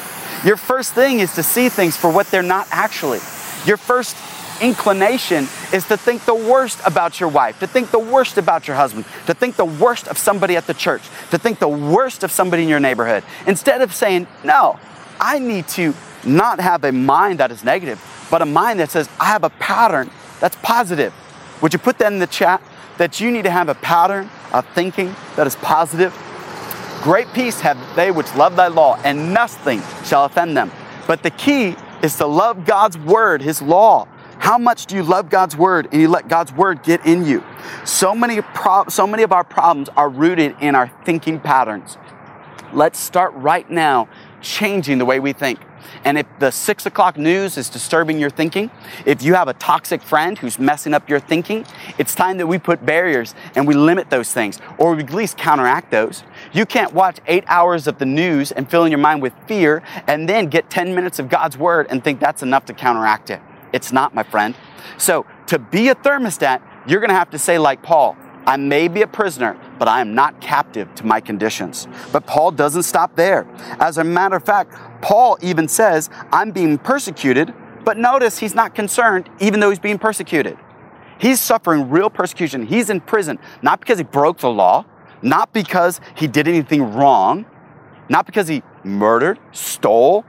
Your 0.44 0.56
first 0.56 0.92
thing 0.92 1.20
is 1.20 1.34
to 1.34 1.42
see 1.42 1.68
things 1.68 1.96
for 1.96 2.10
what 2.10 2.26
they're 2.28 2.42
not 2.42 2.66
actually. 2.70 3.20
Your 3.64 3.76
first 3.76 4.16
inclination 4.62 5.48
is 5.72 5.86
to 5.88 5.96
think 5.96 6.24
the 6.24 6.34
worst 6.34 6.80
about 6.86 7.20
your 7.20 7.28
wife, 7.28 7.58
to 7.58 7.66
think 7.66 7.90
the 7.90 7.98
worst 7.98 8.38
about 8.38 8.66
your 8.66 8.76
husband, 8.76 9.04
to 9.26 9.34
think 9.34 9.56
the 9.56 9.64
worst 9.64 10.06
of 10.08 10.16
somebody 10.16 10.56
at 10.56 10.66
the 10.66 10.74
church, 10.74 11.02
to 11.30 11.38
think 11.38 11.58
the 11.58 11.68
worst 11.68 12.22
of 12.22 12.30
somebody 12.30 12.62
in 12.62 12.68
your 12.68 12.80
neighborhood. 12.80 13.24
Instead 13.46 13.82
of 13.82 13.92
saying, 13.92 14.26
no, 14.44 14.78
I 15.20 15.38
need 15.38 15.68
to 15.68 15.94
not 16.24 16.60
have 16.60 16.84
a 16.84 16.92
mind 16.92 17.40
that 17.40 17.50
is 17.50 17.64
negative, 17.64 18.00
but 18.30 18.40
a 18.40 18.46
mind 18.46 18.80
that 18.80 18.90
says, 18.90 19.08
I 19.20 19.26
have 19.26 19.44
a 19.44 19.50
pattern 19.50 20.10
that's 20.40 20.56
positive. 20.62 21.12
Would 21.60 21.72
you 21.72 21.78
put 21.78 21.98
that 21.98 22.12
in 22.12 22.18
the 22.18 22.26
chat? 22.26 22.62
That 22.98 23.20
you 23.20 23.30
need 23.30 23.42
to 23.42 23.50
have 23.50 23.68
a 23.68 23.74
pattern 23.74 24.30
of 24.52 24.66
thinking 24.74 25.14
that 25.36 25.46
is 25.46 25.56
positive? 25.56 26.16
Great 27.02 27.26
peace 27.32 27.60
have 27.60 27.78
they 27.96 28.12
which 28.12 28.32
love 28.36 28.54
thy 28.54 28.68
law, 28.68 28.96
and 29.02 29.34
nothing 29.34 29.82
shall 30.04 30.24
offend 30.24 30.56
them. 30.56 30.70
But 31.08 31.24
the 31.24 31.30
key 31.30 31.74
is 32.02 32.16
to 32.18 32.26
love 32.26 32.64
God's 32.64 32.96
word, 32.96 33.42
his 33.42 33.60
law. 33.60 34.06
How 34.42 34.58
much 34.58 34.86
do 34.86 34.96
you 34.96 35.04
love 35.04 35.30
God's 35.30 35.56
word 35.56 35.86
and 35.92 36.02
you 36.02 36.08
let 36.08 36.26
God's 36.26 36.52
word 36.52 36.82
get 36.82 37.06
in 37.06 37.24
you? 37.24 37.44
So 37.84 38.12
many, 38.12 38.40
pro- 38.40 38.88
so 38.88 39.06
many 39.06 39.22
of 39.22 39.30
our 39.30 39.44
problems 39.44 39.88
are 39.90 40.08
rooted 40.08 40.56
in 40.60 40.74
our 40.74 40.90
thinking 41.04 41.38
patterns. 41.38 41.96
Let's 42.72 42.98
start 42.98 43.32
right 43.34 43.70
now 43.70 44.08
changing 44.40 44.98
the 44.98 45.04
way 45.04 45.20
we 45.20 45.32
think. 45.32 45.60
And 46.04 46.18
if 46.18 46.26
the 46.40 46.50
six 46.50 46.86
o'clock 46.86 47.16
news 47.16 47.56
is 47.56 47.68
disturbing 47.68 48.18
your 48.18 48.30
thinking, 48.30 48.72
if 49.06 49.22
you 49.22 49.34
have 49.34 49.46
a 49.46 49.54
toxic 49.54 50.02
friend 50.02 50.36
who's 50.36 50.58
messing 50.58 50.92
up 50.92 51.08
your 51.08 51.20
thinking, 51.20 51.64
it's 51.96 52.16
time 52.16 52.38
that 52.38 52.48
we 52.48 52.58
put 52.58 52.84
barriers 52.84 53.36
and 53.54 53.68
we 53.68 53.74
limit 53.74 54.10
those 54.10 54.32
things, 54.32 54.58
or 54.76 54.96
we 54.96 55.04
at 55.04 55.14
least 55.14 55.38
counteract 55.38 55.92
those. 55.92 56.24
You 56.52 56.66
can't 56.66 56.92
watch 56.92 57.20
eight 57.28 57.44
hours 57.46 57.86
of 57.86 57.98
the 57.98 58.06
news 58.06 58.50
and 58.50 58.68
fill 58.68 58.84
in 58.86 58.90
your 58.90 58.98
mind 58.98 59.22
with 59.22 59.34
fear 59.46 59.84
and 60.08 60.28
then 60.28 60.48
get 60.48 60.68
10 60.68 60.96
minutes 60.96 61.20
of 61.20 61.28
God's 61.28 61.56
word 61.56 61.86
and 61.90 62.02
think 62.02 62.18
that's 62.18 62.42
enough 62.42 62.64
to 62.64 62.74
counteract 62.74 63.30
it. 63.30 63.40
It's 63.72 63.92
not, 63.92 64.14
my 64.14 64.22
friend. 64.22 64.54
So 64.98 65.26
to 65.46 65.58
be 65.58 65.88
a 65.88 65.94
thermostat, 65.94 66.62
you're 66.86 67.00
gonna 67.00 67.14
have 67.14 67.30
to 67.30 67.38
say, 67.38 67.58
like 67.58 67.82
Paul, 67.82 68.16
I 68.46 68.56
may 68.56 68.88
be 68.88 69.02
a 69.02 69.06
prisoner, 69.06 69.56
but 69.78 69.86
I 69.86 70.00
am 70.00 70.14
not 70.14 70.40
captive 70.40 70.92
to 70.96 71.06
my 71.06 71.20
conditions. 71.20 71.86
But 72.10 72.26
Paul 72.26 72.50
doesn't 72.50 72.82
stop 72.82 73.14
there. 73.14 73.46
As 73.78 73.98
a 73.98 74.04
matter 74.04 74.36
of 74.36 74.44
fact, 74.44 74.74
Paul 75.00 75.38
even 75.42 75.68
says, 75.68 76.10
I'm 76.32 76.50
being 76.50 76.78
persecuted, 76.78 77.54
but 77.84 77.96
notice 77.96 78.38
he's 78.38 78.54
not 78.54 78.74
concerned 78.74 79.30
even 79.40 79.60
though 79.60 79.70
he's 79.70 79.78
being 79.78 79.98
persecuted. 79.98 80.58
He's 81.18 81.40
suffering 81.40 81.88
real 81.88 82.10
persecution. 82.10 82.66
He's 82.66 82.90
in 82.90 83.00
prison, 83.00 83.38
not 83.62 83.78
because 83.78 83.98
he 83.98 84.04
broke 84.04 84.38
the 84.38 84.50
law, 84.50 84.86
not 85.22 85.52
because 85.52 86.00
he 86.16 86.26
did 86.26 86.48
anything 86.48 86.94
wrong, 86.94 87.46
not 88.08 88.26
because 88.26 88.48
he 88.48 88.64
murdered, 88.82 89.38
stole. 89.52 90.24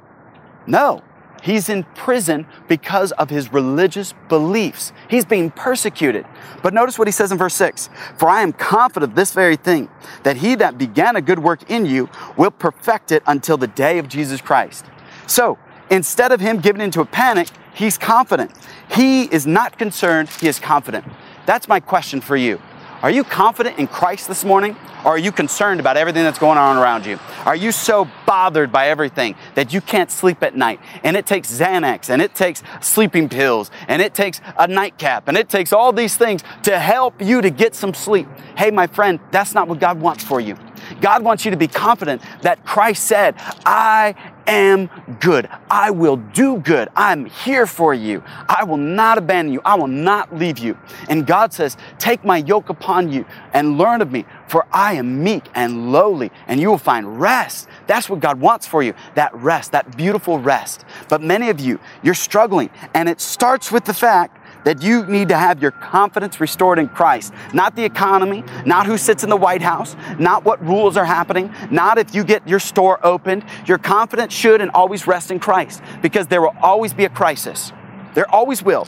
No, 0.67 1.01
He's 1.43 1.67
in 1.67 1.83
prison 1.83 2.45
because 2.69 3.11
of 3.11 3.29
his 3.29 3.51
religious 3.51 4.13
beliefs. 4.29 4.93
He's 5.09 5.25
being 5.25 5.51
persecuted. 5.51 6.25
But 6.63 6.73
notice 6.73 6.97
what 6.97 7.05
he 7.05 7.11
says 7.11 7.33
in 7.33 7.37
verse 7.37 7.53
6 7.55 7.89
For 8.17 8.29
I 8.29 8.41
am 8.41 8.53
confident 8.53 9.11
of 9.11 9.15
this 9.17 9.33
very 9.33 9.57
thing, 9.57 9.89
that 10.23 10.37
he 10.37 10.55
that 10.55 10.77
began 10.77 11.17
a 11.17 11.21
good 11.21 11.39
work 11.39 11.69
in 11.69 11.85
you 11.85 12.09
will 12.37 12.49
perfect 12.49 13.11
it 13.11 13.23
until 13.27 13.57
the 13.57 13.67
day 13.67 13.99
of 13.99 14.07
Jesus 14.07 14.39
Christ. 14.39 14.85
So 15.27 15.57
instead 15.89 16.31
of 16.31 16.39
him 16.39 16.59
giving 16.61 16.81
into 16.81 17.01
a 17.01 17.05
panic, 17.05 17.49
he's 17.73 17.97
confident. 17.97 18.51
He 18.89 19.23
is 19.23 19.45
not 19.45 19.77
concerned, 19.77 20.29
he 20.29 20.47
is 20.47 20.59
confident. 20.59 21.03
That's 21.45 21.67
my 21.67 21.81
question 21.81 22.21
for 22.21 22.37
you. 22.37 22.61
Are 23.03 23.11
you 23.11 23.25
confident 23.25 23.79
in 23.79 23.87
Christ 23.87 24.29
this 24.29 24.45
morning? 24.45 24.77
Or 25.03 25.09
are 25.09 25.17
you 25.17 25.33
concerned 25.33 25.81
about 25.81 25.97
everything 25.97 26.23
that's 26.23 26.39
going 26.39 26.57
on 26.57 26.77
around 26.77 27.05
you? 27.05 27.19
Are 27.45 27.55
you 27.57 27.73
so 27.73 28.07
bothered 28.25 28.71
by 28.71 28.87
everything 28.87 29.35
that 29.55 29.73
you 29.73 29.81
can't 29.81 30.09
sleep 30.09 30.41
at 30.41 30.55
night? 30.55 30.79
And 31.03 31.17
it 31.17 31.25
takes 31.25 31.51
Xanax, 31.51 32.09
and 32.09 32.21
it 32.21 32.33
takes 32.33 32.63
sleeping 32.79 33.27
pills, 33.27 33.69
and 33.89 34.01
it 34.01 34.13
takes 34.13 34.39
a 34.57 34.67
nightcap, 34.67 35.27
and 35.27 35.37
it 35.37 35.49
takes 35.49 35.73
all 35.73 35.91
these 35.91 36.15
things 36.15 36.43
to 36.63 36.79
help 36.79 37.21
you 37.21 37.41
to 37.41 37.49
get 37.49 37.75
some 37.75 37.93
sleep. 37.93 38.29
Hey, 38.57 38.71
my 38.71 38.87
friend, 38.87 39.19
that's 39.31 39.53
not 39.53 39.67
what 39.67 39.81
God 39.81 39.99
wants 39.99 40.23
for 40.23 40.39
you. 40.39 40.55
God 41.01 41.23
wants 41.23 41.45
you 41.45 41.51
to 41.51 41.57
be 41.57 41.67
confident 41.67 42.21
that 42.41 42.65
Christ 42.65 43.05
said, 43.05 43.35
I 43.65 44.15
am 44.47 44.89
good. 45.19 45.49
I 45.69 45.91
will 45.91 46.17
do 46.17 46.57
good. 46.57 46.89
I'm 46.95 47.25
here 47.25 47.65
for 47.65 47.93
you. 47.93 48.23
I 48.47 48.63
will 48.63 48.77
not 48.77 49.17
abandon 49.17 49.53
you. 49.53 49.61
I 49.63 49.75
will 49.75 49.87
not 49.87 50.35
leave 50.35 50.57
you. 50.59 50.77
And 51.09 51.25
God 51.25 51.53
says, 51.53 51.77
Take 51.99 52.23
my 52.25 52.37
yoke 52.37 52.69
upon 52.69 53.11
you 53.11 53.25
and 53.53 53.77
learn 53.77 54.01
of 54.01 54.11
me, 54.11 54.25
for 54.47 54.65
I 54.71 54.93
am 54.93 55.23
meek 55.23 55.45
and 55.55 55.91
lowly, 55.91 56.31
and 56.47 56.59
you 56.59 56.69
will 56.69 56.77
find 56.77 57.19
rest. 57.19 57.67
That's 57.87 58.09
what 58.09 58.19
God 58.19 58.39
wants 58.39 58.67
for 58.67 58.83
you 58.83 58.93
that 59.15 59.33
rest, 59.35 59.71
that 59.71 59.95
beautiful 59.95 60.39
rest. 60.39 60.85
But 61.09 61.21
many 61.21 61.49
of 61.49 61.59
you, 61.59 61.79
you're 62.01 62.13
struggling, 62.13 62.69
and 62.93 63.07
it 63.07 63.21
starts 63.21 63.71
with 63.71 63.85
the 63.85 63.93
fact 63.93 64.37
that 64.63 64.81
you 64.81 65.05
need 65.05 65.29
to 65.29 65.37
have 65.37 65.61
your 65.61 65.71
confidence 65.71 66.39
restored 66.39 66.79
in 66.79 66.87
Christ. 66.89 67.33
Not 67.53 67.75
the 67.75 67.83
economy, 67.83 68.43
not 68.65 68.85
who 68.85 68.97
sits 68.97 69.23
in 69.23 69.29
the 69.29 69.37
White 69.37 69.61
House, 69.61 69.95
not 70.19 70.45
what 70.45 70.63
rules 70.65 70.97
are 70.97 71.05
happening, 71.05 71.53
not 71.71 71.97
if 71.97 72.13
you 72.15 72.23
get 72.23 72.47
your 72.47 72.59
store 72.59 72.99
opened. 73.05 73.43
Your 73.65 73.77
confidence 73.77 74.33
should 74.33 74.61
and 74.61 74.71
always 74.71 75.07
rest 75.07 75.31
in 75.31 75.39
Christ 75.39 75.81
because 76.01 76.27
there 76.27 76.41
will 76.41 76.55
always 76.61 76.93
be 76.93 77.05
a 77.05 77.09
crisis. 77.09 77.71
There 78.13 78.29
always 78.29 78.63
will. 78.63 78.87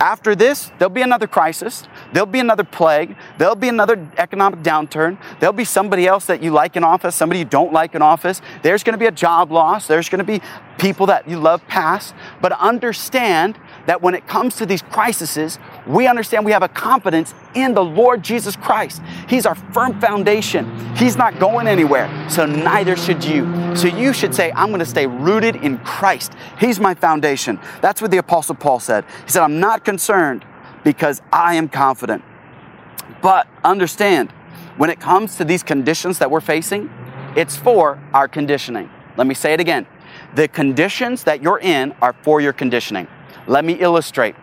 After 0.00 0.34
this, 0.34 0.72
there'll 0.78 0.88
be 0.88 1.02
another 1.02 1.26
crisis. 1.26 1.86
There'll 2.14 2.24
be 2.24 2.40
another 2.40 2.64
plague. 2.64 3.16
There'll 3.36 3.54
be 3.54 3.68
another 3.68 4.08
economic 4.16 4.60
downturn. 4.60 5.18
There'll 5.40 5.52
be 5.52 5.66
somebody 5.66 6.06
else 6.06 6.24
that 6.24 6.42
you 6.42 6.52
like 6.52 6.74
in 6.74 6.84
office, 6.84 7.14
somebody 7.14 7.40
you 7.40 7.44
don't 7.44 7.70
like 7.70 7.94
in 7.94 8.00
office. 8.00 8.40
There's 8.62 8.82
going 8.82 8.94
to 8.94 8.98
be 8.98 9.04
a 9.04 9.12
job 9.12 9.52
loss. 9.52 9.86
There's 9.86 10.08
going 10.08 10.20
to 10.20 10.24
be 10.24 10.40
people 10.78 11.04
that 11.06 11.28
you 11.28 11.38
love 11.38 11.66
pass. 11.68 12.14
But 12.40 12.52
understand 12.52 13.58
that 13.90 14.00
when 14.00 14.14
it 14.14 14.28
comes 14.28 14.54
to 14.54 14.64
these 14.64 14.82
crises, 14.82 15.58
we 15.84 16.06
understand 16.06 16.44
we 16.44 16.52
have 16.52 16.62
a 16.62 16.68
confidence 16.68 17.34
in 17.56 17.74
the 17.74 17.82
Lord 17.82 18.22
Jesus 18.22 18.54
Christ. 18.54 19.02
He's 19.28 19.46
our 19.46 19.56
firm 19.56 20.00
foundation. 20.00 20.94
He's 20.94 21.16
not 21.16 21.40
going 21.40 21.66
anywhere, 21.66 22.08
so 22.30 22.46
neither 22.46 22.96
should 22.96 23.24
you. 23.24 23.74
So 23.74 23.88
you 23.88 24.12
should 24.12 24.32
say, 24.32 24.52
I'm 24.52 24.68
going 24.68 24.78
to 24.78 24.86
stay 24.86 25.08
rooted 25.08 25.56
in 25.56 25.78
Christ. 25.78 26.34
He's 26.60 26.78
my 26.78 26.94
foundation. 26.94 27.58
That's 27.80 28.00
what 28.00 28.12
the 28.12 28.18
Apostle 28.18 28.54
Paul 28.54 28.78
said. 28.78 29.04
He 29.24 29.32
said, 29.32 29.42
I'm 29.42 29.58
not 29.58 29.84
concerned 29.84 30.44
because 30.84 31.20
I 31.32 31.56
am 31.56 31.68
confident. 31.68 32.22
But 33.20 33.48
understand, 33.64 34.30
when 34.76 34.90
it 34.90 35.00
comes 35.00 35.34
to 35.38 35.44
these 35.44 35.64
conditions 35.64 36.20
that 36.20 36.30
we're 36.30 36.40
facing, 36.40 36.88
it's 37.34 37.56
for 37.56 38.00
our 38.14 38.28
conditioning. 38.28 38.88
Let 39.16 39.26
me 39.26 39.34
say 39.34 39.52
it 39.52 39.58
again. 39.58 39.84
The 40.36 40.46
conditions 40.46 41.24
that 41.24 41.42
you're 41.42 41.58
in 41.58 41.92
are 42.00 42.12
for 42.22 42.40
your 42.40 42.52
conditioning. 42.52 43.08
Let 43.50 43.64
me 43.64 43.72
illustrate. 43.72 44.36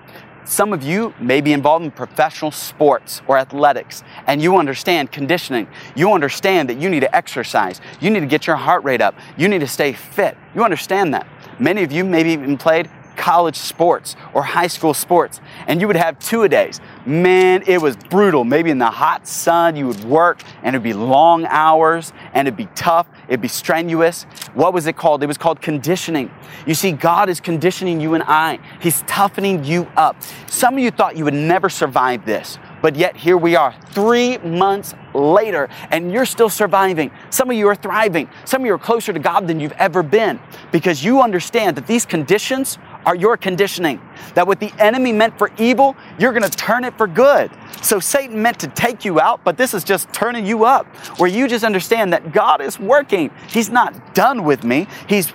Some 0.43 0.73
of 0.73 0.83
you 0.83 1.13
may 1.17 1.39
be 1.39 1.53
involved 1.53 1.85
in 1.85 1.91
professional 1.91 2.51
sports 2.51 3.21
or 3.25 3.37
athletics, 3.37 4.03
and 4.27 4.41
you 4.41 4.57
understand 4.57 5.13
conditioning. 5.13 5.69
You 5.95 6.11
understand 6.11 6.67
that 6.67 6.77
you 6.77 6.89
need 6.89 6.99
to 6.99 7.15
exercise. 7.15 7.79
You 8.01 8.09
need 8.09 8.19
to 8.19 8.25
get 8.25 8.47
your 8.47 8.57
heart 8.57 8.83
rate 8.83 8.99
up. 8.99 9.15
You 9.37 9.47
need 9.47 9.59
to 9.59 9.67
stay 9.67 9.93
fit. 9.93 10.35
You 10.53 10.65
understand 10.65 11.13
that. 11.13 11.25
Many 11.57 11.83
of 11.83 11.91
you 11.93 12.03
maybe 12.03 12.31
even 12.31 12.57
played 12.57 12.89
college 13.17 13.57
sports 13.57 14.15
or 14.33 14.43
high 14.43 14.67
school 14.67 14.93
sports, 14.93 15.41
and 15.67 15.81
you 15.81 15.87
would 15.87 15.97
have 15.97 16.17
two 16.19 16.43
a 16.43 16.49
days. 16.49 16.79
Man, 17.05 17.63
it 17.67 17.81
was 17.81 17.97
brutal. 17.97 18.45
Maybe 18.45 18.69
in 18.69 18.77
the 18.77 18.89
hot 18.89 19.27
sun, 19.27 19.75
you 19.75 19.87
would 19.87 20.03
work 20.05 20.41
and 20.63 20.75
it'd 20.75 20.83
be 20.83 20.93
long 20.93 21.45
hours 21.45 22.13
and 22.33 22.47
it'd 22.47 22.57
be 22.57 22.69
tough, 22.75 23.07
it'd 23.27 23.41
be 23.41 23.47
strenuous. 23.47 24.23
What 24.53 24.73
was 24.73 24.87
it 24.87 24.95
called? 24.95 25.23
It 25.23 25.27
was 25.27 25.37
called 25.37 25.61
conditioning. 25.61 26.31
You 26.65 26.75
see, 26.75 26.91
God 26.91 27.29
is 27.29 27.39
conditioning 27.39 27.99
you 27.99 28.13
and 28.13 28.23
I, 28.25 28.59
He's 28.79 29.01
toughening 29.03 29.63
you 29.63 29.87
up. 29.97 30.21
Some 30.47 30.75
of 30.75 30.79
you 30.79 30.91
thought 30.91 31.17
you 31.17 31.25
would 31.25 31.33
never 31.33 31.69
survive 31.69 32.25
this. 32.25 32.59
But 32.81 32.95
yet 32.95 33.17
here 33.17 33.37
we 33.37 33.55
are, 33.55 33.73
three 33.89 34.37
months 34.37 34.93
later, 35.13 35.67
and 35.89 36.11
you're 36.11 36.25
still 36.25 36.49
surviving. 36.49 37.11
Some 37.31 37.49
of 37.49 37.57
you 37.57 37.67
are 37.67 37.75
thriving. 37.75 38.29
Some 38.45 38.61
of 38.61 38.67
you 38.67 38.73
are 38.73 38.79
closer 38.79 39.11
to 39.11 39.19
God 39.19 39.47
than 39.47 39.59
you've 39.59 39.73
ever 39.73 40.03
been 40.03 40.39
because 40.71 41.03
you 41.03 41.21
understand 41.21 41.75
that 41.77 41.87
these 41.87 42.05
conditions 42.05 42.77
are 43.07 43.15
your 43.15 43.37
conditioning. 43.37 44.01
That 44.35 44.47
what 44.47 44.59
the 44.59 44.71
enemy 44.77 45.13
meant 45.13 45.37
for 45.37 45.49
evil, 45.57 45.95
you're 46.19 46.33
going 46.33 46.43
to 46.43 46.49
turn 46.49 46.83
it 46.83 46.95
for 46.97 47.07
good. 47.07 47.49
So 47.81 48.01
Satan 48.01 48.41
meant 48.41 48.59
to 48.59 48.67
take 48.67 49.05
you 49.05 49.21
out, 49.21 49.45
but 49.45 49.57
this 49.57 49.73
is 49.73 49.85
just 49.85 50.11
turning 50.11 50.45
you 50.45 50.65
up, 50.65 50.85
where 51.17 51.29
you 51.29 51.47
just 51.47 51.63
understand 51.63 52.11
that 52.11 52.33
God 52.33 52.59
is 52.59 52.77
working. 52.77 53.31
He's 53.47 53.69
not 53.69 54.13
done 54.13 54.43
with 54.43 54.65
me, 54.65 54.87
He's 55.07 55.33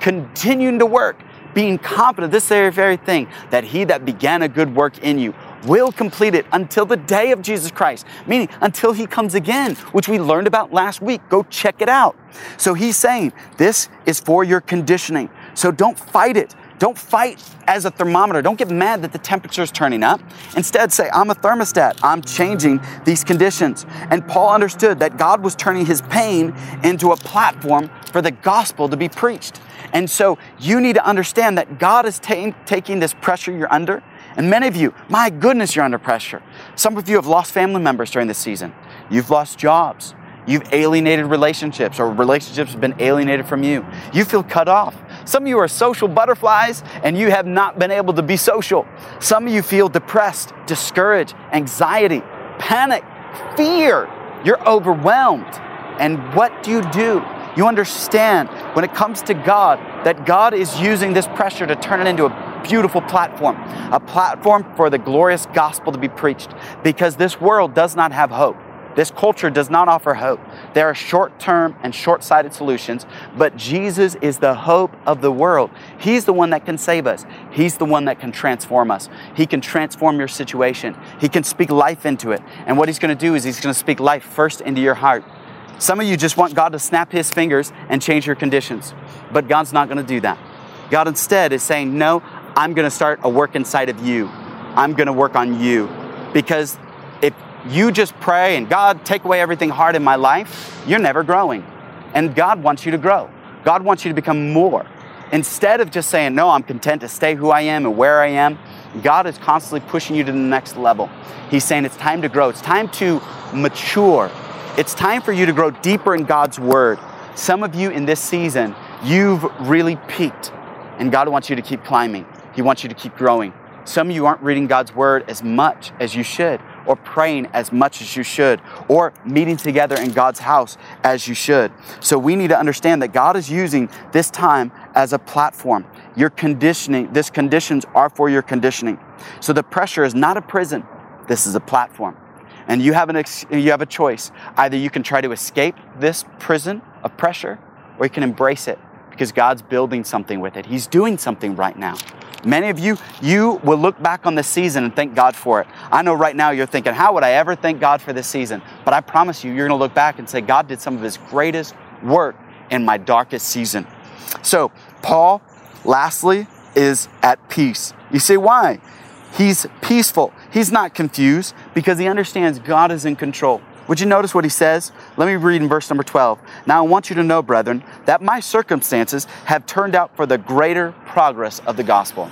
continuing 0.00 0.78
to 0.80 0.86
work, 0.86 1.18
being 1.54 1.78
confident 1.78 2.30
this 2.30 2.46
very, 2.46 2.70
very 2.70 2.98
thing 2.98 3.26
that 3.50 3.64
He 3.64 3.84
that 3.84 4.04
began 4.04 4.42
a 4.42 4.48
good 4.48 4.76
work 4.76 4.98
in 4.98 5.18
you 5.18 5.34
will 5.66 5.92
complete 5.92 6.34
it 6.34 6.44
until 6.52 6.84
the 6.84 6.96
day 6.96 7.32
of 7.32 7.40
Jesus 7.40 7.70
Christ, 7.70 8.04
meaning 8.26 8.50
until 8.60 8.92
he 8.92 9.06
comes 9.06 9.34
again, 9.34 9.76
which 9.92 10.08
we 10.08 10.18
learned 10.18 10.46
about 10.46 10.74
last 10.74 11.00
week. 11.00 11.22
Go 11.30 11.42
check 11.44 11.80
it 11.80 11.88
out. 11.88 12.16
So 12.58 12.74
he's 12.74 12.98
saying 12.98 13.32
this 13.56 13.88
is 14.04 14.20
for 14.20 14.44
your 14.44 14.60
conditioning. 14.60 15.30
So 15.54 15.70
don't 15.70 15.98
fight 15.98 16.36
it. 16.36 16.54
Don't 16.78 16.98
fight 16.98 17.42
as 17.66 17.84
a 17.84 17.90
thermometer. 17.90 18.42
Don't 18.42 18.58
get 18.58 18.68
mad 18.70 19.02
that 19.02 19.12
the 19.12 19.18
temperature 19.18 19.62
is 19.62 19.70
turning 19.70 20.02
up. 20.02 20.20
Instead, 20.56 20.92
say, 20.92 21.08
I'm 21.12 21.30
a 21.30 21.34
thermostat. 21.34 21.98
I'm 22.02 22.20
changing 22.22 22.80
these 23.04 23.24
conditions. 23.24 23.86
And 24.10 24.26
Paul 24.26 24.52
understood 24.52 24.98
that 24.98 25.16
God 25.16 25.42
was 25.42 25.54
turning 25.54 25.86
his 25.86 26.02
pain 26.02 26.54
into 26.82 27.12
a 27.12 27.16
platform 27.16 27.90
for 28.10 28.20
the 28.20 28.32
gospel 28.32 28.88
to 28.88 28.96
be 28.96 29.08
preached. 29.08 29.60
And 29.92 30.10
so 30.10 30.38
you 30.58 30.80
need 30.80 30.94
to 30.94 31.06
understand 31.06 31.56
that 31.58 31.78
God 31.78 32.06
is 32.06 32.18
ta- 32.18 32.52
taking 32.66 32.98
this 32.98 33.14
pressure 33.14 33.52
you're 33.52 33.72
under 33.72 34.02
And 34.36 34.50
many 34.50 34.66
of 34.66 34.76
you, 34.76 34.92
my 35.08 35.30
goodness, 35.30 35.76
you're 35.76 35.84
under 35.84 35.98
pressure. 35.98 36.42
Some 36.74 36.96
of 36.96 37.08
you 37.08 37.16
have 37.16 37.26
lost 37.26 37.52
family 37.52 37.80
members 37.80 38.10
during 38.10 38.28
this 38.28 38.38
season. 38.38 38.74
You've 39.10 39.30
lost 39.30 39.58
jobs. 39.58 40.14
You've 40.46 40.72
alienated 40.72 41.26
relationships, 41.26 41.98
or 41.98 42.10
relationships 42.10 42.72
have 42.72 42.80
been 42.80 42.96
alienated 42.98 43.46
from 43.46 43.62
you. 43.62 43.86
You 44.12 44.24
feel 44.24 44.42
cut 44.42 44.68
off. 44.68 44.94
Some 45.24 45.44
of 45.44 45.48
you 45.48 45.58
are 45.58 45.68
social 45.68 46.08
butterflies 46.08 46.82
and 47.02 47.16
you 47.16 47.30
have 47.30 47.46
not 47.46 47.78
been 47.78 47.90
able 47.90 48.14
to 48.14 48.22
be 48.22 48.36
social. 48.36 48.86
Some 49.20 49.46
of 49.46 49.52
you 49.52 49.62
feel 49.62 49.88
depressed, 49.88 50.52
discouraged, 50.66 51.34
anxiety, 51.52 52.22
panic, 52.58 53.04
fear. 53.56 54.08
You're 54.44 54.62
overwhelmed. 54.68 55.54
And 55.98 56.34
what 56.34 56.62
do 56.62 56.70
you 56.70 56.82
do? 56.90 57.22
You 57.56 57.68
understand 57.68 58.48
when 58.74 58.84
it 58.84 58.94
comes 58.94 59.22
to 59.22 59.34
God 59.34 59.78
that 60.04 60.26
God 60.26 60.54
is 60.54 60.80
using 60.80 61.12
this 61.12 61.26
pressure 61.28 61.66
to 61.66 61.76
turn 61.76 62.00
it 62.00 62.08
into 62.08 62.26
a 62.26 62.62
beautiful 62.64 63.00
platform, 63.02 63.56
a 63.92 64.00
platform 64.00 64.64
for 64.76 64.90
the 64.90 64.98
glorious 64.98 65.46
gospel 65.46 65.92
to 65.92 65.98
be 65.98 66.08
preached 66.08 66.50
because 66.82 67.16
this 67.16 67.40
world 67.40 67.74
does 67.74 67.94
not 67.94 68.10
have 68.10 68.30
hope. 68.30 68.56
This 68.96 69.10
culture 69.10 69.50
does 69.50 69.70
not 69.70 69.88
offer 69.88 70.14
hope. 70.14 70.40
There 70.74 70.86
are 70.86 70.94
short 70.94 71.38
term 71.40 71.76
and 71.82 71.94
short 71.94 72.22
sighted 72.22 72.54
solutions, 72.54 73.06
but 73.36 73.56
Jesus 73.56 74.14
is 74.16 74.38
the 74.38 74.54
hope 74.54 74.94
of 75.06 75.20
the 75.20 75.32
world. 75.32 75.70
He's 75.98 76.24
the 76.24 76.32
one 76.32 76.50
that 76.50 76.64
can 76.64 76.78
save 76.78 77.06
us. 77.06 77.24
He's 77.50 77.76
the 77.76 77.84
one 77.84 78.04
that 78.04 78.20
can 78.20 78.30
transform 78.32 78.90
us. 78.90 79.08
He 79.34 79.46
can 79.46 79.60
transform 79.60 80.18
your 80.18 80.28
situation. 80.28 80.96
He 81.20 81.28
can 81.28 81.42
speak 81.42 81.70
life 81.70 82.06
into 82.06 82.30
it. 82.30 82.42
And 82.66 82.78
what 82.78 82.88
He's 82.88 82.98
going 82.98 83.16
to 83.16 83.20
do 83.20 83.34
is 83.34 83.44
He's 83.44 83.60
going 83.60 83.72
to 83.72 83.78
speak 83.78 84.00
life 84.00 84.24
first 84.24 84.60
into 84.60 84.80
your 84.80 84.94
heart. 84.94 85.24
Some 85.78 85.98
of 85.98 86.06
you 86.06 86.16
just 86.16 86.36
want 86.36 86.54
God 86.54 86.70
to 86.70 86.78
snap 86.78 87.10
His 87.10 87.30
fingers 87.30 87.72
and 87.88 88.00
change 88.00 88.26
your 88.26 88.36
conditions, 88.36 88.94
but 89.32 89.48
God's 89.48 89.72
not 89.72 89.88
going 89.88 89.98
to 89.98 90.06
do 90.06 90.20
that. 90.20 90.38
God 90.90 91.08
instead 91.08 91.52
is 91.52 91.62
saying, 91.62 91.96
No, 91.96 92.22
I'm 92.56 92.74
going 92.74 92.86
to 92.86 92.94
start 92.94 93.20
a 93.22 93.28
work 93.28 93.56
inside 93.56 93.88
of 93.88 94.06
you. 94.06 94.28
I'm 94.76 94.92
going 94.92 95.06
to 95.08 95.12
work 95.12 95.34
on 95.34 95.60
you. 95.60 95.88
Because 96.32 96.78
if 97.22 97.32
you 97.68 97.90
just 97.92 98.14
pray 98.20 98.56
and 98.56 98.68
God, 98.68 99.04
take 99.04 99.24
away 99.24 99.40
everything 99.40 99.70
hard 99.70 99.96
in 99.96 100.04
my 100.04 100.16
life, 100.16 100.82
you're 100.86 100.98
never 100.98 101.22
growing. 101.22 101.64
And 102.14 102.34
God 102.34 102.62
wants 102.62 102.84
you 102.84 102.92
to 102.92 102.98
grow. 102.98 103.30
God 103.64 103.82
wants 103.82 104.04
you 104.04 104.10
to 104.10 104.14
become 104.14 104.52
more. 104.52 104.86
Instead 105.32 105.80
of 105.80 105.90
just 105.90 106.10
saying, 106.10 106.34
no, 106.34 106.50
I'm 106.50 106.62
content 106.62 107.00
to 107.00 107.08
stay 107.08 107.34
who 107.34 107.50
I 107.50 107.62
am 107.62 107.86
and 107.86 107.96
where 107.96 108.20
I 108.20 108.28
am, 108.28 108.58
God 109.02 109.26
is 109.26 109.38
constantly 109.38 109.80
pushing 109.88 110.14
you 110.14 110.22
to 110.24 110.30
the 110.30 110.38
next 110.38 110.76
level. 110.76 111.10
He's 111.50 111.64
saying 111.64 111.84
it's 111.84 111.96
time 111.96 112.22
to 112.22 112.28
grow. 112.28 112.50
It's 112.50 112.60
time 112.60 112.88
to 112.90 113.20
mature. 113.52 114.30
It's 114.76 114.94
time 114.94 115.22
for 115.22 115.32
you 115.32 115.46
to 115.46 115.52
grow 115.52 115.70
deeper 115.70 116.14
in 116.14 116.24
God's 116.24 116.60
word. 116.60 116.98
Some 117.34 117.62
of 117.62 117.74
you 117.74 117.90
in 117.90 118.04
this 118.04 118.20
season, 118.20 118.76
you've 119.02 119.42
really 119.60 119.96
peaked, 120.08 120.52
and 120.98 121.10
God 121.10 121.28
wants 121.28 121.50
you 121.50 121.56
to 121.56 121.62
keep 121.62 121.82
climbing. 121.84 122.26
He 122.54 122.62
wants 122.62 122.82
you 122.84 122.88
to 122.88 122.94
keep 122.94 123.16
growing. 123.16 123.52
Some 123.84 124.10
of 124.10 124.14
you 124.14 124.26
aren't 124.26 124.42
reading 124.42 124.66
God's 124.66 124.94
word 124.94 125.24
as 125.28 125.42
much 125.42 125.90
as 125.98 126.14
you 126.14 126.22
should 126.22 126.60
or 126.86 126.96
praying 126.96 127.46
as 127.52 127.72
much 127.72 128.00
as 128.00 128.16
you 128.16 128.22
should, 128.22 128.60
or 128.88 129.12
meeting 129.24 129.56
together 129.56 129.96
in 129.96 130.10
God's 130.10 130.40
house 130.40 130.76
as 131.02 131.26
you 131.26 131.34
should. 131.34 131.72
So 132.00 132.18
we 132.18 132.36
need 132.36 132.48
to 132.48 132.58
understand 132.58 133.02
that 133.02 133.12
God 133.12 133.36
is 133.36 133.50
using 133.50 133.88
this 134.12 134.30
time 134.30 134.72
as 134.94 135.12
a 135.12 135.18
platform. 135.18 135.86
Your 136.16 136.30
conditioning, 136.30 137.12
this 137.12 137.30
conditions 137.30 137.84
are 137.94 138.08
for 138.08 138.28
your 138.28 138.42
conditioning. 138.42 138.98
So 139.40 139.52
the 139.52 139.62
pressure 139.62 140.04
is 140.04 140.14
not 140.14 140.36
a 140.36 140.42
prison. 140.42 140.84
This 141.28 141.46
is 141.46 141.54
a 141.54 141.60
platform. 141.60 142.16
And 142.66 142.80
you 142.80 142.92
have, 142.94 143.10
an 143.10 143.16
ex- 143.16 143.44
you 143.50 143.70
have 143.70 143.82
a 143.82 143.86
choice. 143.86 144.30
Either 144.56 144.76
you 144.76 144.90
can 144.90 145.02
try 145.02 145.20
to 145.20 145.32
escape 145.32 145.76
this 145.98 146.24
prison 146.38 146.82
of 147.02 147.16
pressure, 147.16 147.58
or 147.98 148.06
you 148.06 148.10
can 148.10 148.22
embrace 148.22 148.68
it 148.68 148.78
because 149.10 149.32
God's 149.32 149.62
building 149.62 150.02
something 150.02 150.40
with 150.40 150.56
it. 150.56 150.66
He's 150.66 150.86
doing 150.86 151.18
something 151.18 151.54
right 151.54 151.78
now. 151.78 151.96
Many 152.44 152.68
of 152.68 152.78
you, 152.78 152.96
you 153.22 153.60
will 153.64 153.78
look 153.78 154.00
back 154.02 154.26
on 154.26 154.34
this 154.34 154.46
season 154.46 154.84
and 154.84 154.94
thank 154.94 155.14
God 155.14 155.34
for 155.34 155.60
it. 155.60 155.66
I 155.90 156.02
know 156.02 156.14
right 156.14 156.36
now 156.36 156.50
you're 156.50 156.66
thinking, 156.66 156.94
how 156.94 157.14
would 157.14 157.22
I 157.22 157.32
ever 157.32 157.54
thank 157.54 157.80
God 157.80 158.02
for 158.02 158.12
this 158.12 158.26
season? 158.26 158.62
But 158.84 158.94
I 158.94 159.00
promise 159.00 159.44
you, 159.44 159.52
you're 159.52 159.68
going 159.68 159.78
to 159.78 159.82
look 159.82 159.94
back 159.94 160.18
and 160.18 160.28
say, 160.28 160.40
God 160.40 160.68
did 160.68 160.80
some 160.80 160.96
of 160.96 161.02
his 161.02 161.16
greatest 161.30 161.74
work 162.02 162.36
in 162.70 162.84
my 162.84 162.98
darkest 162.98 163.46
season. 163.46 163.86
So, 164.42 164.72
Paul, 165.02 165.42
lastly, 165.84 166.46
is 166.74 167.08
at 167.22 167.48
peace. 167.48 167.92
You 168.12 168.18
say, 168.18 168.36
why? 168.36 168.80
He's 169.36 169.66
peaceful. 169.82 170.32
He's 170.52 170.70
not 170.70 170.94
confused 170.94 171.54
because 171.74 171.98
he 171.98 172.06
understands 172.06 172.58
God 172.58 172.92
is 172.92 173.04
in 173.04 173.16
control. 173.16 173.60
Would 173.88 174.00
you 174.00 174.06
notice 174.06 174.34
what 174.34 174.44
he 174.44 174.50
says? 174.50 174.92
Let 175.16 175.26
me 175.26 175.34
read 175.34 175.60
in 175.60 175.68
verse 175.68 175.90
number 175.90 176.02
12. 176.02 176.38
Now 176.66 176.84
I 176.84 176.88
want 176.88 177.10
you 177.10 177.16
to 177.16 177.22
know, 177.22 177.42
brethren, 177.42 177.84
that 178.06 178.22
my 178.22 178.40
circumstances 178.40 179.26
have 179.44 179.66
turned 179.66 179.94
out 179.94 180.16
for 180.16 180.26
the 180.26 180.38
greater 180.38 180.92
progress 181.06 181.60
of 181.60 181.76
the 181.76 181.84
gospel. 181.84 182.30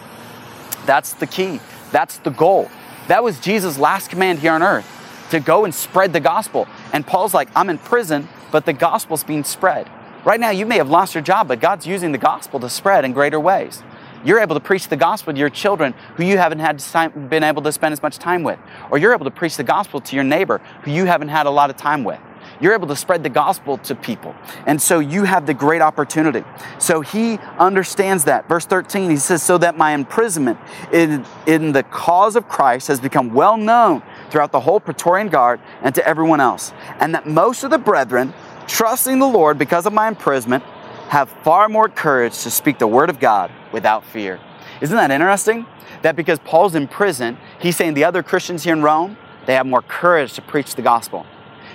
That's 0.86 1.12
the 1.14 1.26
key. 1.26 1.60
That's 1.90 2.18
the 2.18 2.30
goal. 2.30 2.70
That 3.08 3.22
was 3.22 3.38
Jesus' 3.38 3.78
last 3.78 4.08
command 4.08 4.38
here 4.38 4.52
on 4.52 4.62
earth 4.62 4.88
to 5.30 5.40
go 5.40 5.64
and 5.64 5.74
spread 5.74 6.12
the 6.12 6.20
gospel. 6.20 6.66
And 6.92 7.06
Paul's 7.06 7.34
like, 7.34 7.48
I'm 7.54 7.70
in 7.70 7.78
prison, 7.78 8.28
but 8.50 8.64
the 8.64 8.72
gospel's 8.72 9.24
being 9.24 9.44
spread. 9.44 9.90
Right 10.24 10.38
now, 10.38 10.50
you 10.50 10.66
may 10.66 10.76
have 10.76 10.88
lost 10.88 11.14
your 11.14 11.22
job, 11.22 11.48
but 11.48 11.60
God's 11.60 11.86
using 11.86 12.12
the 12.12 12.18
gospel 12.18 12.60
to 12.60 12.70
spread 12.70 13.04
in 13.04 13.12
greater 13.12 13.40
ways. 13.40 13.82
You're 14.24 14.40
able 14.40 14.54
to 14.54 14.60
preach 14.60 14.88
the 14.88 14.96
gospel 14.96 15.32
to 15.32 15.38
your 15.38 15.50
children 15.50 15.94
who 16.16 16.24
you 16.24 16.38
haven't 16.38 16.60
had 16.60 16.78
time, 16.78 17.28
been 17.28 17.42
able 17.42 17.62
to 17.62 17.72
spend 17.72 17.92
as 17.92 18.02
much 18.02 18.18
time 18.18 18.42
with. 18.42 18.58
Or 18.90 18.98
you're 18.98 19.14
able 19.14 19.24
to 19.24 19.30
preach 19.30 19.56
the 19.56 19.64
gospel 19.64 20.00
to 20.00 20.16
your 20.16 20.24
neighbor 20.24 20.58
who 20.82 20.90
you 20.90 21.04
haven't 21.06 21.28
had 21.28 21.46
a 21.46 21.50
lot 21.50 21.70
of 21.70 21.76
time 21.76 22.04
with. 22.04 22.20
You're 22.60 22.74
able 22.74 22.88
to 22.88 22.96
spread 22.96 23.22
the 23.22 23.28
gospel 23.28 23.78
to 23.78 23.94
people. 23.94 24.34
And 24.66 24.80
so 24.80 24.98
you 25.00 25.24
have 25.24 25.46
the 25.46 25.54
great 25.54 25.82
opportunity. 25.82 26.44
So 26.78 27.00
he 27.00 27.38
understands 27.58 28.24
that. 28.24 28.48
Verse 28.48 28.66
13, 28.66 29.10
he 29.10 29.16
says, 29.16 29.42
So 29.42 29.58
that 29.58 29.76
my 29.76 29.92
imprisonment 29.92 30.58
in, 30.92 31.24
in 31.46 31.72
the 31.72 31.82
cause 31.82 32.36
of 32.36 32.48
Christ 32.48 32.88
has 32.88 33.00
become 33.00 33.32
well 33.32 33.56
known 33.56 34.02
throughout 34.30 34.52
the 34.52 34.60
whole 34.60 34.80
Praetorian 34.80 35.28
Guard 35.28 35.60
and 35.82 35.94
to 35.94 36.06
everyone 36.06 36.40
else. 36.40 36.72
And 37.00 37.14
that 37.14 37.26
most 37.26 37.64
of 37.64 37.70
the 37.70 37.78
brethren, 37.78 38.32
trusting 38.66 39.18
the 39.18 39.26
Lord 39.26 39.58
because 39.58 39.86
of 39.86 39.92
my 39.92 40.08
imprisonment, 40.08 40.64
have 41.12 41.28
far 41.44 41.68
more 41.68 41.90
courage 41.90 42.38
to 42.38 42.50
speak 42.50 42.78
the 42.78 42.86
word 42.86 43.10
of 43.10 43.20
God 43.20 43.50
without 43.70 44.02
fear. 44.02 44.40
Isn't 44.80 44.96
that 44.96 45.10
interesting? 45.10 45.66
That 46.00 46.16
because 46.16 46.38
Paul's 46.38 46.74
in 46.74 46.88
prison, 46.88 47.36
he's 47.60 47.76
saying 47.76 47.92
the 47.92 48.04
other 48.04 48.22
Christians 48.22 48.64
here 48.64 48.72
in 48.72 48.80
Rome, 48.80 49.18
they 49.44 49.52
have 49.52 49.66
more 49.66 49.82
courage 49.82 50.32
to 50.32 50.40
preach 50.40 50.74
the 50.74 50.80
gospel. 50.80 51.26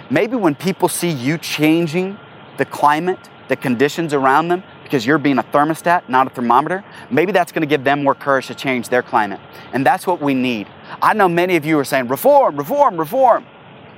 Maybe 0.10 0.36
when 0.36 0.56
people 0.56 0.89
see 0.89 1.12
you 1.12 1.38
changing 1.38 2.17
the 2.58 2.65
climate, 2.65 3.19
the 3.47 3.56
conditions 3.56 4.12
around 4.12 4.47
them, 4.47 4.63
because 4.82 5.06
you're 5.06 5.19
being 5.19 5.38
a 5.38 5.43
thermostat, 5.43 6.10
not 6.10 6.26
a 6.26 6.32
thermometer, 6.32 6.84
maybe 7.12 7.32
that's 7.32 7.52
going 7.52 7.62
to 7.62 7.67
give 7.67 7.84
them 7.84 8.04
more 8.04 8.15
courage 8.15 8.47
to 8.47 8.56
change 8.56 8.89
their 8.89 9.04
climate. 9.04 9.39
And 9.71 9.86
that's 9.86 10.08
what 10.08 10.19
we 10.19 10.34
need. 10.34 10.67
I 11.00 11.13
know 11.13 11.30
many 11.30 11.58
of 11.58 11.63
you 11.63 11.78
are 11.78 11.86
saying, 11.86 12.08
reform, 12.08 12.58
reform, 12.58 12.97
reform. 12.97 13.45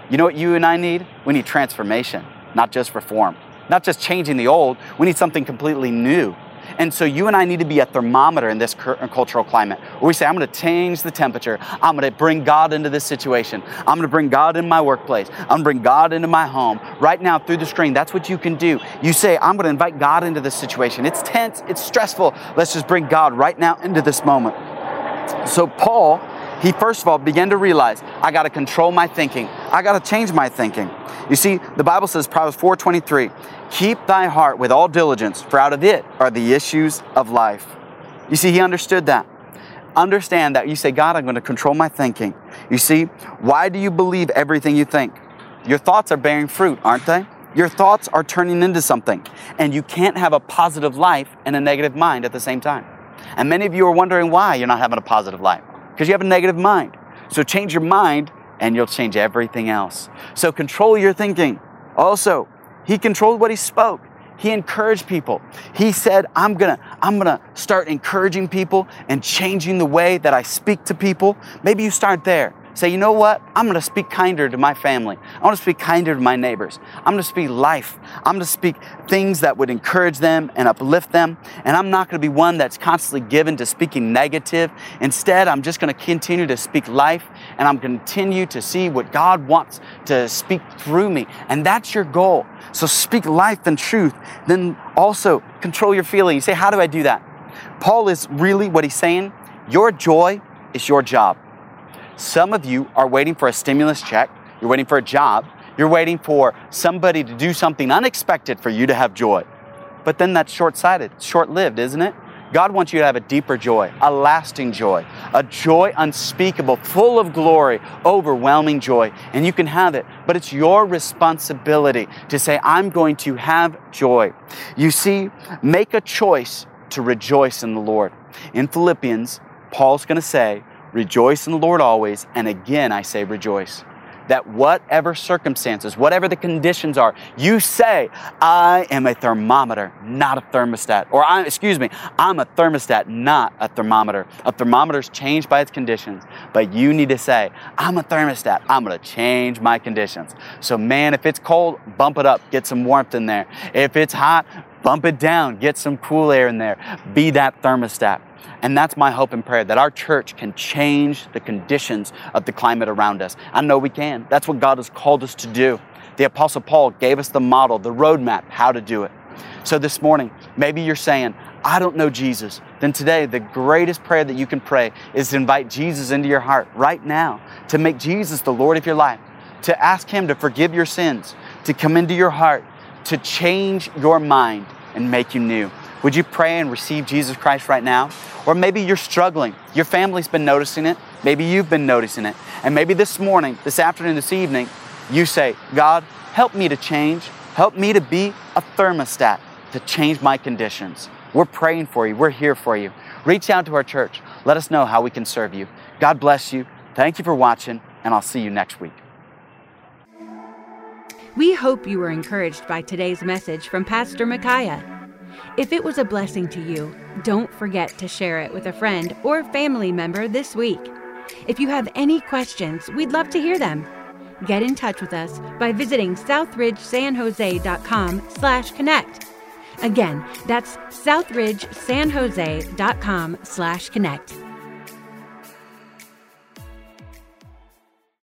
You 0.10 0.17
know 0.17 0.25
what 0.25 0.36
you 0.36 0.56
and 0.56 0.65
I 0.65 0.75
need? 0.75 1.08
We 1.23 1.32
need 1.32 1.45
transformation, 1.45 2.25
not 2.56 2.73
just 2.73 2.93
reform 2.93 3.38
not 3.69 3.84
just 3.84 3.99
changing 3.99 4.38
the 4.38 4.47
old, 4.47 4.77
we 4.97 5.05
need 5.05 5.17
something 5.17 5.45
completely 5.45 5.91
new. 5.91 6.36
And 6.77 6.93
so 6.93 7.03
you 7.03 7.27
and 7.27 7.36
I 7.36 7.45
need 7.45 7.60
to 7.60 7.65
be 7.65 7.79
a 7.79 7.86
thermometer 7.86 8.49
in 8.49 8.58
this 8.58 8.75
uh, 8.75 9.08
cultural 9.08 9.43
climate 9.43 9.79
where 9.99 10.08
we 10.08 10.13
say, 10.13 10.25
I'm 10.25 10.36
going 10.36 10.47
to 10.47 10.60
change 10.60 11.01
the 11.01 11.12
temperature. 11.12 11.58
I'm 11.82 11.97
going 11.97 12.10
to 12.10 12.17
bring 12.17 12.43
God 12.43 12.73
into 12.73 12.89
this 12.89 13.03
situation. 13.03 13.62
I'm 13.79 13.97
going 13.97 14.03
to 14.03 14.08
bring 14.08 14.29
God 14.29 14.55
in 14.55 14.67
my 14.67 14.79
workplace. 14.79 15.29
I'm 15.41 15.47
going 15.47 15.60
to 15.60 15.63
bring 15.63 15.82
God 15.82 16.13
into 16.13 16.27
my 16.27 16.47
home. 16.47 16.79
Right 16.99 17.21
now, 17.21 17.38
through 17.38 17.58
the 17.58 17.65
screen, 17.65 17.93
that's 17.93 18.13
what 18.13 18.29
you 18.29 18.38
can 18.38 18.55
do. 18.55 18.79
You 19.01 19.13
say, 19.13 19.38
I'm 19.38 19.58
going 19.58 19.65
to 19.65 19.69
invite 19.69 19.99
God 19.99 20.23
into 20.23 20.41
this 20.41 20.55
situation. 20.55 21.05
It's 21.05 21.21
tense, 21.23 21.63
it's 21.67 21.84
stressful. 21.84 22.34
Let's 22.55 22.73
just 22.73 22.88
bring 22.88 23.08
God 23.08 23.34
right 23.34 23.58
now 23.60 23.75
into 23.82 24.01
this 24.01 24.23
moment. 24.23 24.55
So, 25.47 25.67
Paul, 25.67 26.19
he 26.62 26.72
first 26.74 27.02
of 27.02 27.08
all 27.08 27.17
began 27.17 27.50
to 27.50 27.58
realize, 27.58 28.02
I 28.22 28.32
got 28.32 28.43
to 28.43 28.50
control 28.50 28.91
my 28.91 29.08
thinking. 29.08 29.48
I 29.72 29.82
got 29.82 30.04
to 30.04 30.10
change 30.10 30.34
my 30.34 30.50
thinking. 30.50 30.89
You 31.30 31.36
see, 31.36 31.60
the 31.78 31.84
Bible 31.84 32.08
says, 32.08 32.28
Proverbs 32.28 32.58
4.23, 32.58 33.32
Keep 33.72 34.08
thy 34.08 34.28
heart 34.28 34.58
with 34.58 34.72
all 34.72 34.88
diligence, 34.88 35.41
for 35.41 35.60
out 35.60 35.74
of 35.74 35.84
it 35.84 36.04
are 36.19 36.32
the 36.32 36.54
issues 36.54 37.04
of 37.15 37.30
life. 37.30 37.67
You 38.30 38.36
see, 38.36 38.52
he 38.52 38.60
understood 38.60 39.06
that. 39.06 39.28
Understand 39.95 40.56
that 40.56 40.67
you 40.67 40.76
say, 40.76 40.91
God, 40.91 41.15
I'm 41.15 41.24
going 41.24 41.36
to 41.36 41.41
control 41.41 41.74
my 41.74 41.88
thinking. 41.88 42.34
You 42.69 42.78
see, 42.78 43.06
why 43.41 43.69
do 43.69 43.80
you 43.80 43.91
believe 43.91 44.30
everything 44.32 44.76
you 44.76 44.86
think? 44.86 45.13
Your 45.65 45.78
thoughts 45.78 46.12
are 46.12 46.17
bearing 46.17 46.48
fruit, 46.48 46.80
aren't 46.84 47.06
they? 47.06 47.26
Your 47.56 47.69
thoughts 47.69 48.08
are 48.10 48.24
turning 48.24 48.62
into 48.63 48.82
something. 48.82 49.26
And 49.58 49.74
you 49.74 49.84
can't 49.84 50.17
have 50.17 50.34
a 50.34 50.39
positive 50.39 50.98
life 50.98 51.30
and 51.45 51.56
a 51.56 51.62
negative 51.62 51.95
mind 51.95 52.26
at 52.26 52.32
the 52.32 52.39
same 52.39 52.62
time. 52.62 52.86
And 53.36 53.50
many 53.50 53.65
of 53.65 53.74
you 53.74 53.86
are 53.88 53.91
wondering 53.91 54.32
why 54.32 54.56
you're 54.56 54.67
not 54.67 54.80
having 54.80 54.98
a 54.98 55.02
positive 55.02 55.41
life. 55.41 55.63
Because 55.99 56.07
you 56.07 56.13
have 56.13 56.21
a 56.21 56.23
negative 56.23 56.55
mind. 56.55 56.95
So 57.29 57.43
change 57.43 57.73
your 57.73 57.81
mind 57.81 58.31
and 58.62 58.73
you'll 58.73 58.88
change 58.88 59.17
everything 59.17 59.67
else. 59.67 60.07
So 60.33 60.49
control 60.49 60.97
your 60.97 61.12
thinking. 61.12 61.59
Also, 61.97 62.47
he 62.85 62.97
controlled 62.97 63.41
what 63.41 63.51
he 63.51 63.57
spoke. 63.57 63.99
He 64.38 64.51
encouraged 64.51 65.07
people. 65.07 65.41
He 65.75 65.91
said, 65.91 66.27
I'm 66.38 66.53
gonna, 66.53 66.79
I'm 67.01 67.17
gonna 67.17 67.41
start 67.53 67.89
encouraging 67.89 68.47
people 68.47 68.88
and 69.09 69.21
changing 69.21 69.77
the 69.77 69.85
way 69.85 70.17
that 70.19 70.33
I 70.33 70.41
speak 70.41 70.85
to 70.85 70.93
people. 70.93 71.35
Maybe 71.63 71.83
you 71.83 71.91
start 71.91 72.23
there. 72.23 72.53
Say, 72.80 72.88
you 72.88 72.98
know 72.98 73.12
what? 73.12 73.42
I'm 73.58 73.65
going 73.65 73.74
to 73.74 73.82
speak 73.82 74.10
kinder 74.10 74.48
to 74.48 74.56
my 74.56 74.74
family. 74.74 75.18
I 75.42 75.44
want 75.44 75.58
to 75.58 75.62
speak 75.62 75.80
kinder 75.80 76.15
to 76.15 76.22
my 76.22 76.38
neighbors. 76.38 76.80
I'm 77.00 77.12
going 77.12 77.18
to 77.18 77.24
speak 77.24 77.50
life. 77.50 78.00
I'm 78.24 78.36
going 78.36 78.39
to 78.39 78.46
speak 78.46 78.78
things 79.10 79.42
that 79.42 79.58
would 79.58 79.70
encourage 79.70 80.20
them 80.20 80.50
and 80.56 80.65
uplift 80.65 81.12
them. 81.12 81.38
And 81.65 81.76
I'm 81.76 81.89
not 81.89 82.08
going 82.08 82.22
to 82.22 82.26
be 82.26 82.34
one 82.34 82.58
that's 82.58 82.78
constantly 82.78 83.30
given 83.30 83.58
to 83.58 83.65
speaking 83.65 84.13
negative. 84.13 84.72
Instead, 85.02 85.50
I'm 85.50 85.62
just 85.62 85.82
going 85.82 85.94
to 85.94 86.06
continue 86.06 86.48
to 86.48 86.56
speak 86.56 86.88
life 86.88 87.26
and 87.58 87.68
I'm 87.68 87.80
going 87.80 88.00
to 88.00 88.06
continue 88.06 88.46
to 88.46 88.62
see 88.62 88.88
what 88.88 89.12
God 89.12 89.46
wants 89.46 89.82
to 90.06 90.30
speak 90.30 90.62
through 90.78 91.10
me. 91.10 91.28
And 91.50 91.65
that's 91.65 91.94
your 91.94 92.06
goal. 92.06 92.46
So 92.72 92.88
speak 92.88 93.26
life 93.26 93.68
and 93.68 93.78
truth. 93.78 94.13
Then 94.48 94.78
also 94.96 95.44
control 95.60 95.94
your 95.94 96.06
feelings. 96.06 96.48
You 96.48 96.54
say, 96.54 96.58
how 96.58 96.72
do 96.72 96.80
I 96.80 96.88
do 96.88 97.04
that? 97.04 97.22
Paul 97.82 98.08
is 98.08 98.30
really 98.30 98.70
what 98.70 98.86
he's 98.86 98.96
saying. 98.96 99.34
Your 99.70 99.92
joy 99.92 100.39
is 100.74 100.88
your 100.88 101.02
job. 101.02 101.36
Some 102.19 102.51
of 102.51 102.65
you 102.65 102.91
are 102.97 103.08
waiting 103.08 103.34
for 103.34 103.47
a 103.47 103.53
stimulus 103.53 104.01
check, 104.01 104.29
you're 104.60 104.69
waiting 104.69 104.86
for 104.86 104.97
a 104.97 105.01
job, 105.01 105.45
you're 105.77 105.88
waiting 105.88 106.19
for 106.19 106.53
somebody 106.69 107.23
to 107.23 107.34
do 107.34 107.53
something 107.53 107.91
unexpected 107.91 108.60
for 108.60 108.69
you 108.69 108.86
to 108.88 108.93
have 108.93 109.13
joy. 109.13 109.45
But 110.03 110.17
then 110.17 110.34
that's 110.34 110.51
short 110.51 110.75
sighted, 110.75 111.12
short 111.21 111.49
lived, 111.49 111.79
isn't 111.79 112.01
it? 112.01 112.13
God 112.51 112.73
wants 112.73 112.91
you 112.91 112.99
to 112.99 113.05
have 113.05 113.15
a 113.15 113.21
deeper 113.21 113.55
joy, 113.55 113.93
a 114.01 114.12
lasting 114.12 114.73
joy, 114.73 115.05
a 115.34 115.43
joy 115.43 115.93
unspeakable, 115.95 116.75
full 116.75 117.19
of 117.19 117.32
glory, 117.32 117.79
overwhelming 118.03 118.82
joy. 118.82 119.13
And 119.32 119.45
you 119.45 119.53
can 119.53 119.67
have 119.67 119.95
it, 119.95 120.05
but 120.27 120.36
it's 120.36 120.51
your 120.51 120.86
responsibility 120.86 122.10
to 122.27 122.38
say, 122.38 122.60
I'm 122.63 122.89
going 122.89 123.15
to 123.17 123.36
have 123.36 123.77
joy. 123.91 124.34
You 124.75 124.91
see, 124.91 125.29
make 125.62 125.93
a 125.93 126.01
choice 126.01 126.65
to 126.89 127.01
rejoice 127.01 127.63
in 127.63 127.75
the 127.75 127.82
Lord. 127.82 128.12
In 128.53 128.67
Philippians, 128.67 129.39
Paul's 129.71 130.05
going 130.05 130.17
to 130.17 130.21
say, 130.21 130.63
Rejoice 130.93 131.47
in 131.47 131.54
the 131.54 131.60
Lord 131.60 131.82
always. 131.82 132.25
And 132.36 132.47
again, 132.47 132.91
I 132.91 133.02
say 133.02 133.23
rejoice. 133.23 133.84
That 134.28 134.45
whatever 134.45 135.15
circumstances, 135.15 135.97
whatever 135.97 136.28
the 136.28 136.36
conditions 136.36 136.99
are, 136.99 137.15
you 137.36 137.60
say, 137.60 138.10
I 138.39 138.86
am 138.91 139.08
a 139.08 139.15
thermometer, 139.15 139.91
not 140.04 140.38
a 140.38 140.41
thermostat. 140.41 141.08
Or, 141.10 141.23
I, 141.23 141.41
excuse 141.41 141.80
me, 141.80 141.89
I'm 142.19 142.39
a 142.39 142.45
thermostat, 142.45 143.08
not 143.08 143.54
a 143.60 143.67
thermometer. 143.67 144.28
A 144.45 144.52
thermometer 144.52 144.99
is 144.99 145.10
changed 145.10 145.49
by 145.49 145.62
its 145.62 145.71
conditions, 145.71 146.25
but 146.54 146.71
you 146.71 146.93
need 146.93 147.10
to 147.10 147.17
say, 147.17 147.49
I'm 147.75 147.97
a 147.97 148.04
thermostat. 148.04 148.62
I'm 148.69 148.86
to 148.86 148.99
change 148.99 149.60
my 149.62 149.80
conditions. 149.80 150.36
So, 150.60 150.78
man, 150.78 151.15
if 151.15 151.25
it's 151.25 151.39
cold, 151.39 151.80
bump 151.97 152.19
it 152.19 152.28
up, 152.28 152.39
get 152.52 152.67
some 152.67 152.86
warmth 152.86 153.15
in 153.15 153.25
there. 153.25 153.47
If 153.73 153.95
it's 153.95 154.13
hot, 154.13 154.45
bump 154.84 155.06
it 155.06 155.20
down, 155.20 155.58
get 155.58 155.78
some 155.78 155.98
cool 155.98 156.32
air 156.32 156.48
in 156.48 156.58
there. 156.58 156.78
Be 157.13 157.32
that 157.32 157.62
thermostat. 157.62 158.22
And 158.62 158.78
that's 158.78 158.98
my 158.98 159.12
hope 159.12 159.34
and 159.34 159.46
prayer 159.46 159.63
that 159.63 159.78
our 159.78 159.92
church 159.92 160.36
can 160.36 160.54
change 160.54 161.32
the 161.34 161.39
conditions 161.39 162.12
of 162.34 162.46
the 162.46 162.52
climate 162.52 162.89
around 162.89 163.22
us. 163.22 163.36
I 163.54 163.62
know 163.62 163.78
we 163.78 163.89
can. 163.89 164.28
That's 164.30 164.48
what 164.48 164.60
God 164.60 164.78
has 164.78 164.89
called 164.89 165.24
us 165.24 165.36
to 165.36 165.48
do. 165.48 165.80
The 166.18 166.26
Apostle 166.26 166.62
Paul 166.62 166.92
gave 166.92 167.20
us 167.20 167.30
the 167.30 167.39
model, 167.39 167.80
the 167.80 167.94
roadmap, 167.94 168.44
how 168.50 168.72
to 168.72 168.82
do 168.82 169.04
it. 169.04 169.12
So 169.63 169.80
this 169.80 170.02
morning, 170.02 170.32
maybe 170.58 170.82
you're 170.82 170.96
saying, 170.96 171.34
I 171.63 171.80
don't 171.80 171.96
know 171.96 172.10
Jesus. 172.10 172.62
Then 172.80 172.94
today, 172.94 173.26
the 173.26 173.39
greatest 173.39 174.04
prayer 174.04 174.24
that 174.24 174.36
you 174.36 174.48
can 174.48 174.60
pray 174.60 174.92
is 175.13 175.30
to 175.30 175.36
invite 175.36 175.70
Jesus 175.70 176.12
into 176.12 176.28
your 176.28 176.39
heart 176.39 176.68
right 176.76 177.04
now, 177.06 177.42
to 177.70 177.78
make 177.78 177.98
Jesus 177.98 178.42
the 178.42 178.54
Lord 178.54 178.78
of 178.78 178.86
your 178.86 178.96
life, 178.96 179.20
to 179.63 179.84
ask 179.84 180.10
Him 180.10 180.28
to 180.28 180.36
forgive 180.36 180.74
your 180.74 180.86
sins, 180.86 181.36
to 181.65 181.74
come 181.74 181.98
into 181.98 182.13
your 182.13 182.30
heart, 182.30 182.63
to 183.05 183.17
change 183.17 183.89
your 183.97 184.19
mind 184.19 184.65
and 184.95 185.09
make 185.09 185.33
you 185.33 185.41
new. 185.41 185.71
Would 186.03 186.15
you 186.15 186.23
pray 186.23 186.59
and 186.59 186.71
receive 186.71 187.05
Jesus 187.05 187.35
Christ 187.35 187.67
right 187.67 187.83
now? 187.83 188.09
Or 188.45 188.55
maybe 188.55 188.81
you're 188.81 188.97
struggling. 188.97 189.53
Your 189.73 189.85
family's 189.85 190.27
been 190.27 190.45
noticing 190.45 190.85
it. 190.85 190.97
Maybe 191.23 191.43
you've 191.43 191.69
been 191.69 191.85
noticing 191.85 192.25
it. 192.25 192.35
And 192.63 192.73
maybe 192.73 192.93
this 192.93 193.19
morning, 193.19 193.57
this 193.63 193.79
afternoon, 193.79 194.15
this 194.15 194.31
evening, 194.31 194.69
you 195.12 195.25
say, 195.25 195.55
God, 195.75 196.03
help 196.33 196.55
me 196.55 196.69
to 196.69 196.77
change. 196.77 197.23
Help 197.53 197.75
me 197.75 197.91
to 197.93 198.01
be 198.01 198.33
a 198.55 198.62
thermostat 198.77 199.39
to 199.73 199.79
change 199.81 200.21
my 200.21 200.38
conditions. 200.38 201.09
We're 201.33 201.45
praying 201.45 201.88
for 201.88 202.07
you. 202.07 202.15
We're 202.15 202.29
here 202.29 202.55
for 202.55 202.77
you. 202.77 202.91
Reach 203.25 203.49
out 203.49 203.65
to 203.65 203.75
our 203.75 203.83
church. 203.83 204.21
Let 204.45 204.57
us 204.57 204.71
know 204.71 204.85
how 204.85 205.01
we 205.01 205.09
can 205.09 205.25
serve 205.25 205.53
you. 205.53 205.67
God 205.99 206.19
bless 206.19 206.53
you. 206.53 206.65
Thank 206.95 207.19
you 207.19 207.25
for 207.25 207.35
watching, 207.35 207.81
and 208.03 208.13
I'll 208.13 208.21
see 208.21 208.41
you 208.41 208.49
next 208.49 208.79
week. 208.79 208.93
We 211.39 211.54
hope 211.54 211.88
you 211.88 211.97
were 211.99 212.10
encouraged 212.10 212.67
by 212.67 212.82
today's 212.82 213.23
message 213.23 213.69
from 213.69 213.86
Pastor 213.86 214.25
Micaiah. 214.25 214.84
If 215.56 215.71
it 215.71 215.86
was 215.86 215.97
a 215.97 216.04
blessing 216.04 216.49
to 216.49 216.60
you, 216.60 216.93
don't 217.23 217.49
forget 217.54 217.97
to 217.99 218.10
share 218.10 218.41
it 218.41 218.54
with 218.54 218.65
a 218.65 218.73
friend 218.73 219.15
or 219.23 219.45
family 219.45 219.93
member 219.93 220.28
this 220.28 220.54
week. 220.54 220.82
If 221.47 221.58
you 221.58 221.69
have 221.69 221.88
any 221.95 222.19
questions, 222.19 222.89
we'd 222.89 223.13
love 223.13 223.30
to 223.30 223.39
hear 223.39 223.58
them. 223.58 223.88
Get 224.47 224.63
in 224.63 224.75
touch 224.75 224.99
with 224.99 225.13
us 225.13 225.39
by 225.58 225.71
visiting 225.71 226.15
southridgesanjose.com 226.15 228.28
slash 228.32 228.71
connect. 228.71 229.25
Again, 229.82 230.25
that's 230.45 230.75
southridgesanjose.com 230.89 233.38
slash 233.43 233.88
connect. 233.88 234.34